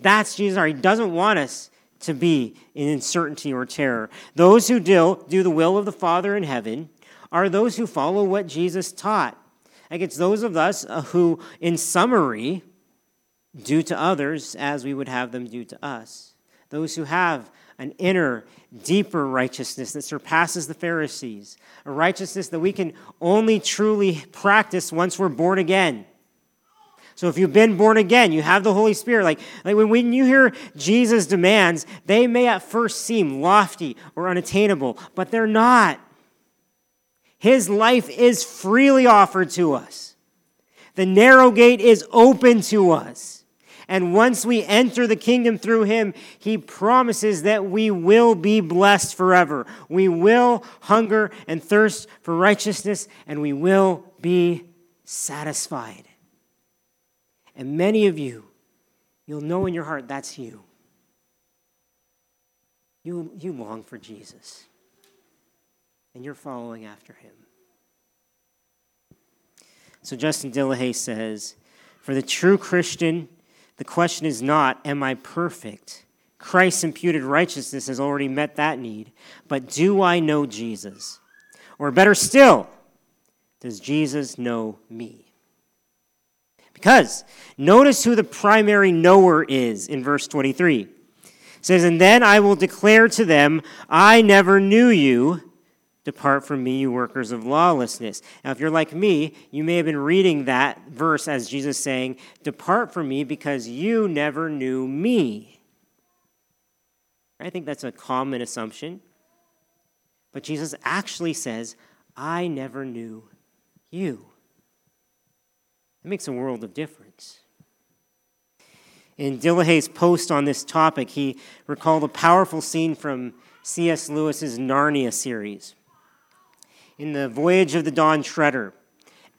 that's 0.01 0.35
Jesus. 0.35 0.65
He 0.65 0.73
doesn't 0.73 1.13
want 1.13 1.41
us 1.41 1.71
to 1.99 2.15
be 2.15 2.55
in 2.75 2.89
uncertainty 2.89 3.53
or 3.53 3.67
terror. 3.67 4.09
Those 4.35 4.69
who 4.69 4.81
do, 4.81 5.23
do 5.29 5.43
the 5.43 5.51
will 5.51 5.77
of 5.77 5.85
the 5.85 5.93
Father 5.93 6.35
in 6.35 6.45
heaven 6.45 6.89
are 7.31 7.51
those 7.51 7.77
who 7.77 7.87
follow 7.87 8.25
what 8.25 8.47
Jesus 8.47 8.93
taught. 8.93 9.37
Like 9.91 10.01
it's 10.01 10.17
those 10.17 10.43
of 10.43 10.57
us 10.57 10.87
uh, 10.87 11.03
who, 11.03 11.39
in 11.61 11.77
summary, 11.77 12.63
do 13.63 13.83
to 13.83 14.01
others 14.01 14.55
as 14.55 14.87
we 14.87 14.95
would 14.95 15.09
have 15.09 15.33
them 15.33 15.45
do 15.45 15.67
to 15.67 15.85
us. 15.85 16.33
Those 16.71 16.95
who 16.95 17.05
have 17.05 17.51
an 17.81 17.93
inner, 17.93 18.45
deeper 18.85 19.27
righteousness 19.27 19.95
that 19.95 20.03
surpasses 20.03 20.69
the 20.69 20.75
Pharisees, 20.75 21.57
a 21.87 21.91
righteousness 21.91 22.49
that 22.51 22.61
we 22.61 22.73
can 22.73 22.93
only 23.23 23.59
truly 23.59 24.23
practice 24.33 24.93
once 24.93 25.19
we're 25.19 25.31
born 25.31 25.59
again. 25.59 26.05
So 27.15 27.29
if 27.29 27.39
you've 27.39 27.55
been 27.55 27.79
born 27.79 27.97
again, 27.97 28.33
you 28.33 28.43
have 28.43 28.65
the 28.65 28.75
Holy 28.75 28.93
Spirit. 28.93 29.25
Like, 29.25 29.41
like 29.65 29.77
when, 29.77 29.89
when 29.89 30.13
you 30.13 30.27
hear 30.27 30.53
Jesus' 30.77 31.27
demands, 31.27 31.87
they 32.05 32.27
may 32.27 32.49
at 32.49 32.63
first 32.63 33.01
seem 33.01 33.41
lofty 33.41 33.97
or 34.15 34.29
unattainable, 34.29 34.99
but 35.15 35.31
they're 35.31 35.47
not. 35.47 35.99
His 37.39 37.71
life 37.71 38.11
is 38.11 38.45
freely 38.45 39.07
offered 39.07 39.49
to 39.53 39.73
us. 39.73 40.17
The 40.97 41.07
narrow 41.07 41.51
gate 41.51 41.81
is 41.81 42.07
open 42.13 42.61
to 42.63 42.91
us. 42.91 43.40
And 43.91 44.15
once 44.15 44.47
we 44.47 44.63
enter 44.63 45.09
the 45.09 45.17
kingdom 45.17 45.59
through 45.59 45.83
him, 45.83 46.15
he 46.39 46.57
promises 46.57 47.43
that 47.43 47.65
we 47.65 47.91
will 47.91 48.37
be 48.37 48.61
blessed 48.61 49.17
forever. 49.17 49.67
We 49.89 50.07
will 50.07 50.65
hunger 50.83 51.33
and 51.49 51.61
thirst 51.63 52.09
for 52.23 52.37
righteousness, 52.37 53.09
and 53.27 53.43
we 53.43 53.53
will 53.53 54.05
be 54.21 54.65
satisfied. 55.05 56.05
And 57.57 57.77
many 57.77 58.07
of 58.07 58.17
you, 58.17 58.45
you'll 59.27 59.41
know 59.41 59.67
in 59.67 59.75
your 59.75 59.83
heart 59.83 60.07
that's 60.07 60.39
you. 60.39 60.63
You, 63.03 63.33
you 63.41 63.53
long 63.53 63.83
for 63.83 63.99
Jesus, 63.99 64.67
and 66.15 66.25
you're 66.25 66.35
following 66.35 66.85
after 66.85 67.15
him. 67.15 67.33
So 70.03 70.15
Justin 70.15 70.53
Dillehay 70.53 70.95
says, 70.95 71.57
For 72.01 72.15
the 72.15 72.23
true 72.23 72.57
Christian, 72.57 73.29
the 73.81 73.85
question 73.85 74.27
is 74.27 74.43
not, 74.43 74.79
Am 74.85 75.03
I 75.03 75.15
perfect? 75.15 76.05
Christ's 76.37 76.85
imputed 76.85 77.23
righteousness 77.23 77.87
has 77.87 77.99
already 77.99 78.29
met 78.29 78.57
that 78.57 78.79
need. 78.79 79.11
But 79.49 79.71
do 79.71 80.03
I 80.03 80.21
know 80.21 80.45
Jesus? 80.45 81.19
Or 81.79 81.91
better 81.91 82.15
still, 82.15 82.69
does 83.59 83.81
Jesus 83.81 84.37
know 84.37 84.79
me? 84.91 85.33
Because 86.75 87.25
notice 87.57 88.05
who 88.05 88.15
the 88.15 88.23
primary 88.23 88.93
knower 88.93 89.45
is 89.45 89.89
in 89.89 90.05
verse 90.05 90.29
23. 90.29 90.81
It 90.83 90.89
says, 91.63 91.83
And 91.83 91.99
then 91.99 92.23
I 92.23 92.41
will 92.41 92.57
declare 92.57 93.09
to 93.09 93.25
them, 93.25 93.63
I 93.89 94.21
never 94.21 94.61
knew 94.61 94.89
you. 94.89 95.50
Depart 96.05 96.47
from 96.47 96.65
me, 96.65 96.79
you 96.79 96.91
workers 96.91 97.31
of 97.31 97.45
lawlessness. 97.45 98.23
Now, 98.43 98.53
if 98.53 98.61
you're 98.61 98.71
like 98.71 98.95
me, 98.95 99.35
you 99.51 99.63
may 99.63 99.77
have 99.77 99.85
been 99.85 99.99
reading 99.99 100.47
that 100.47 100.81
verse 100.89 101.29
as 101.29 101.49
Jesus 101.49 101.79
saying, 101.79 102.17
Depart 102.43 102.93
from 102.93 103.09
me 103.09 103.23
because 103.23 103.69
you 103.69 104.09
never 104.09 104.49
knew 104.49 104.89
me. 104.89 105.61
I 107.39 107.51
think 107.51 107.67
that's 107.67 107.85
a 107.85 107.93
common 107.93 108.41
assumption. 108.41 109.01
But 110.33 110.43
Jesus 110.43 110.75
actually 110.85 111.35
says, 111.35 111.77
I 112.17 112.47
never 112.49 112.85
knew 112.85 113.25
you. 113.91 114.27
It 116.05 116.09
makes 116.09 116.29
a 116.29 116.33
world 116.33 116.65
of 116.65 116.73
difference. 116.73 117.41
In 119.19 119.39
Dillehay's 119.39 119.87
post 119.87 120.31
on 120.31 120.47
this 120.47 120.65
topic, 120.65 121.11
he 121.11 121.39
recalled 121.67 122.05
a 122.05 122.09
powerful 122.09 122.63
scene 122.63 122.95
from 122.95 123.35
C.S. 123.63 124.09
Lewis's 124.09 124.59
Narnia 124.59 125.13
series 125.13 125.75
in 127.01 127.15
the 127.15 127.31
Voyage 127.31 127.75
of 127.75 127.87
the 127.87 127.91
Dawn 127.91 128.23
Treader, 128.23 128.75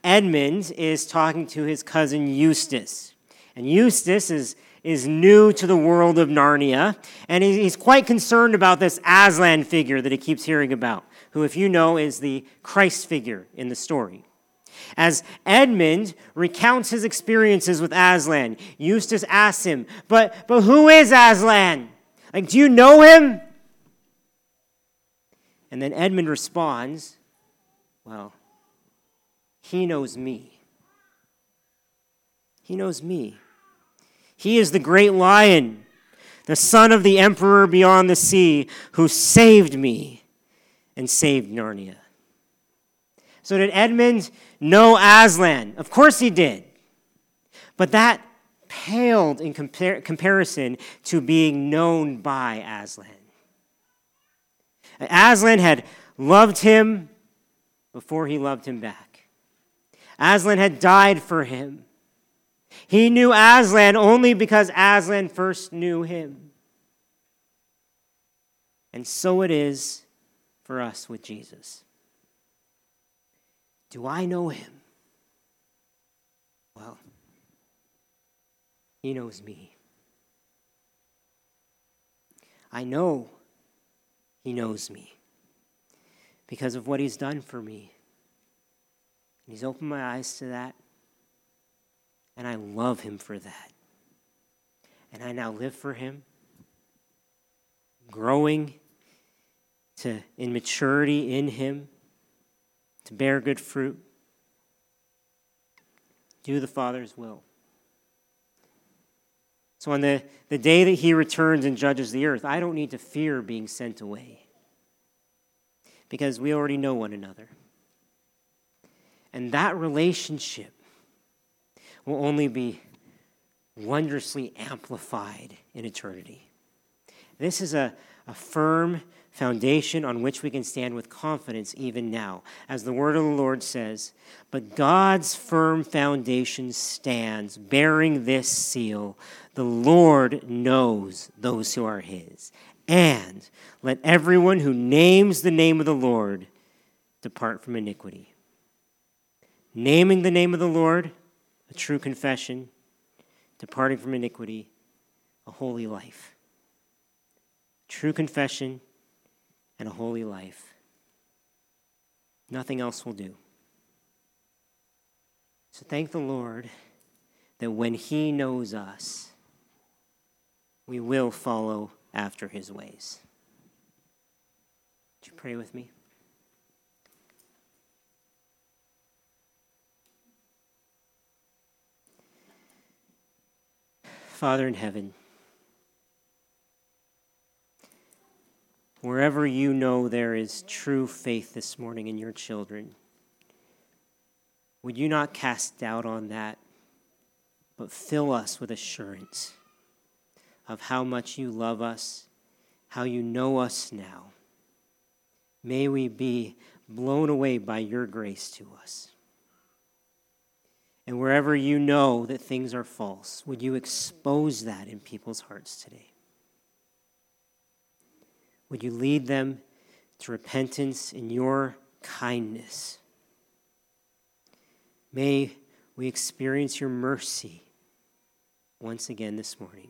Edmund 0.03 0.73
is 0.77 1.05
talking 1.05 1.45
to 1.45 1.61
his 1.61 1.83
cousin 1.83 2.33
Eustace. 2.33 3.13
And 3.55 3.69
Eustace 3.69 4.31
is, 4.31 4.55
is 4.83 5.07
new 5.07 5.53
to 5.53 5.67
the 5.67 5.77
world 5.77 6.17
of 6.17 6.27
Narnia, 6.27 6.95
and 7.29 7.43
he's 7.43 7.75
quite 7.75 8.07
concerned 8.07 8.55
about 8.55 8.79
this 8.79 8.99
Aslan 9.05 9.63
figure 9.63 10.01
that 10.01 10.11
he 10.11 10.17
keeps 10.17 10.43
hearing 10.43 10.73
about, 10.73 11.05
who, 11.31 11.43
if 11.43 11.55
you 11.55 11.69
know, 11.69 11.97
is 11.97 12.19
the 12.19 12.43
Christ 12.63 13.05
figure 13.05 13.45
in 13.53 13.69
the 13.69 13.75
story. 13.75 14.25
As 14.97 15.21
Edmund 15.45 16.15
recounts 16.33 16.89
his 16.89 17.03
experiences 17.03 17.79
with 17.79 17.93
Aslan, 17.93 18.57
Eustace 18.79 19.23
asks 19.25 19.65
him, 19.65 19.85
But, 20.07 20.47
but 20.47 20.61
who 20.61 20.89
is 20.89 21.11
Aslan? 21.11 21.89
Like, 22.33 22.49
do 22.49 22.57
you 22.57 22.69
know 22.69 23.03
him? 23.03 23.39
And 25.69 25.79
then 25.79 25.93
Edmund 25.93 26.27
responds, 26.27 27.17
well, 28.05 28.33
He 29.61 29.85
knows 29.85 30.17
me. 30.17 30.59
He 32.63 32.75
knows 32.75 33.03
me. 33.03 33.37
He 34.35 34.57
is 34.57 34.71
the 34.71 34.79
great 34.79 35.13
lion, 35.13 35.85
the 36.45 36.55
son 36.55 36.91
of 36.91 37.03
the 37.03 37.19
emperor 37.19 37.67
beyond 37.67 38.09
the 38.09 38.15
sea, 38.15 38.67
who 38.93 39.07
saved 39.07 39.77
me 39.77 40.23
and 40.95 41.09
saved 41.09 41.51
Narnia. 41.51 41.95
So, 43.43 43.57
did 43.57 43.69
Edmund 43.71 44.31
know 44.59 44.97
Aslan? 44.97 45.75
Of 45.77 45.89
course 45.89 46.19
he 46.19 46.29
did. 46.29 46.63
But 47.77 47.91
that 47.91 48.25
paled 48.67 49.41
in 49.41 49.53
compar- 49.53 50.03
comparison 50.03 50.77
to 51.03 51.19
being 51.21 51.69
known 51.69 52.17
by 52.17 52.55
Aslan. 52.55 53.07
Aslan 54.99 55.59
had 55.59 55.83
loved 56.17 56.59
him 56.59 57.09
before 57.93 58.27
he 58.27 58.37
loved 58.37 58.65
him 58.65 58.79
back. 58.79 59.25
Aslan 60.19 60.57
had 60.57 60.79
died 60.79 61.21
for 61.21 61.43
him. 61.43 61.85
He 62.87 63.09
knew 63.09 63.33
Aslan 63.33 63.95
only 63.95 64.33
because 64.33 64.69
Aslan 64.75 65.29
first 65.29 65.73
knew 65.73 66.03
him. 66.03 66.51
And 68.93 69.07
so 69.07 69.41
it 69.41 69.51
is 69.51 70.03
for 70.63 70.81
us 70.81 71.09
with 71.09 71.21
Jesus. 71.21 71.83
Do 73.89 74.07
I 74.07 74.25
know 74.25 74.49
him? 74.49 74.71
Well, 76.75 76.97
he 79.01 79.13
knows 79.13 79.41
me. 79.41 79.75
I 82.71 82.83
know 82.83 83.29
he 84.43 84.53
knows 84.53 84.89
me 84.89 85.13
because 86.51 86.75
of 86.75 86.85
what 86.85 86.99
he's 86.99 87.15
done 87.15 87.39
for 87.39 87.61
me. 87.61 87.93
He's 89.47 89.63
opened 89.63 89.89
my 89.89 90.03
eyes 90.03 90.37
to 90.39 90.47
that, 90.47 90.75
and 92.35 92.45
I 92.45 92.55
love 92.55 92.99
him 92.99 93.17
for 93.17 93.39
that. 93.39 93.71
And 95.13 95.23
I 95.23 95.31
now 95.31 95.53
live 95.53 95.73
for 95.73 95.93
him, 95.93 96.23
growing 98.11 98.73
to 99.99 100.19
in 100.37 100.51
maturity 100.51 101.35
in 101.35 101.47
him, 101.47 101.87
to 103.05 103.13
bear 103.13 103.39
good 103.39 103.59
fruit. 103.59 103.97
do 106.43 106.59
the 106.59 106.67
Father's 106.67 107.17
will. 107.17 107.43
So, 109.79 109.93
on 109.93 110.01
the, 110.01 110.21
the 110.49 110.57
day 110.57 110.83
that 110.83 110.91
he 110.91 111.13
returns 111.13 111.63
and 111.63 111.77
judges 111.77 112.11
the 112.11 112.25
earth, 112.25 112.43
I 112.43 112.59
don't 112.59 112.75
need 112.75 112.91
to 112.91 112.97
fear 112.97 113.41
being 113.41 113.69
sent 113.69 114.01
away 114.01 114.40
because 116.11 116.41
we 116.41 116.53
already 116.53 116.75
know 116.75 116.93
one 116.93 117.13
another. 117.13 117.47
And 119.31 119.53
that 119.53 119.77
relationship 119.77 120.73
will 122.05 122.25
only 122.25 122.49
be 122.49 122.81
wondrously 123.77 124.51
amplified 124.57 125.55
in 125.73 125.85
eternity. 125.85 126.49
This 127.37 127.61
is 127.61 127.73
a, 127.73 127.93
a 128.27 128.33
firm 128.33 129.01
foundation 129.31 130.03
on 130.03 130.21
which 130.21 130.43
we 130.43 130.49
can 130.49 130.65
stand 130.65 130.95
with 130.95 131.09
confidence 131.09 131.73
even 131.77 132.11
now. 132.11 132.43
As 132.67 132.83
the 132.83 132.91
word 132.91 133.15
of 133.15 133.23
the 133.23 133.29
Lord 133.29 133.63
says, 133.63 134.11
but 134.51 134.75
God's 134.75 135.33
firm 135.33 135.85
foundation 135.85 136.73
stands, 136.73 137.57
bearing 137.57 138.25
this 138.25 138.49
seal 138.49 139.17
the 139.53 139.63
Lord 139.63 140.49
knows 140.49 141.31
those 141.37 141.73
who 141.73 141.85
are 141.85 142.01
his. 142.01 142.51
And 142.91 143.49
let 143.81 143.99
everyone 144.03 144.59
who 144.59 144.73
names 144.73 145.43
the 145.43 145.49
name 145.49 145.79
of 145.79 145.85
the 145.85 145.95
Lord 145.95 146.47
depart 147.21 147.63
from 147.63 147.77
iniquity. 147.77 148.33
Naming 149.73 150.23
the 150.23 150.29
name 150.29 150.53
of 150.53 150.59
the 150.59 150.67
Lord, 150.67 151.11
a 151.69 151.73
true 151.73 151.97
confession, 151.97 152.67
departing 153.59 153.97
from 153.97 154.13
iniquity, 154.13 154.67
a 155.47 155.51
holy 155.51 155.87
life. 155.87 156.35
True 157.87 158.11
confession 158.11 158.81
and 159.79 159.87
a 159.87 159.93
holy 159.93 160.25
life. 160.25 160.73
Nothing 162.49 162.81
else 162.81 163.05
will 163.05 163.13
do. 163.13 163.37
So 165.71 165.85
thank 165.87 166.11
the 166.11 166.19
Lord 166.19 166.69
that 167.59 167.71
when 167.71 167.93
He 167.93 168.33
knows 168.33 168.73
us, 168.73 169.31
we 170.87 170.99
will 170.99 171.31
follow 171.31 171.91
after 172.13 172.47
His 172.47 172.71
ways. 172.71 173.19
Would 175.19 175.27
you 175.27 175.33
pray 175.33 175.55
with 175.55 175.73
me? 175.73 175.91
Father 184.27 184.67
in 184.67 184.73
heaven, 184.73 185.13
wherever 189.01 189.45
you 189.45 189.71
know 189.71 190.07
there 190.07 190.33
is 190.33 190.63
true 190.63 191.05
faith 191.05 191.53
this 191.53 191.77
morning 191.77 192.07
in 192.07 192.17
your 192.17 192.31
children, 192.31 192.95
would 194.81 194.97
you 194.97 195.07
not 195.07 195.35
cast 195.35 195.77
doubt 195.77 196.07
on 196.07 196.29
that, 196.29 196.57
but 197.77 197.91
fill 197.91 198.31
us 198.31 198.59
with 198.59 198.71
assurance 198.71 199.53
of 200.71 200.79
how 200.79 201.03
much 201.03 201.37
you 201.37 201.51
love 201.51 201.81
us, 201.81 202.27
how 202.87 203.03
you 203.03 203.21
know 203.21 203.57
us 203.57 203.91
now. 203.91 204.31
May 205.65 205.89
we 205.89 206.07
be 206.07 206.55
blown 206.87 207.29
away 207.29 207.57
by 207.57 207.79
your 207.79 208.07
grace 208.07 208.49
to 208.51 208.69
us. 208.81 209.09
And 211.05 211.19
wherever 211.19 211.53
you 211.53 211.77
know 211.77 212.25
that 212.25 212.39
things 212.39 212.73
are 212.73 212.85
false, 212.85 213.43
would 213.45 213.61
you 213.61 213.75
expose 213.75 214.63
that 214.63 214.87
in 214.87 215.01
people's 215.01 215.41
hearts 215.41 215.83
today? 215.83 216.13
Would 218.69 218.81
you 218.81 218.91
lead 218.91 219.27
them 219.27 219.59
to 220.19 220.31
repentance 220.31 221.11
in 221.11 221.29
your 221.29 221.75
kindness? 222.01 222.97
May 225.11 225.51
we 225.97 226.07
experience 226.07 226.79
your 226.79 226.89
mercy 226.89 227.63
once 228.79 229.09
again 229.09 229.35
this 229.35 229.59
morning. 229.59 229.89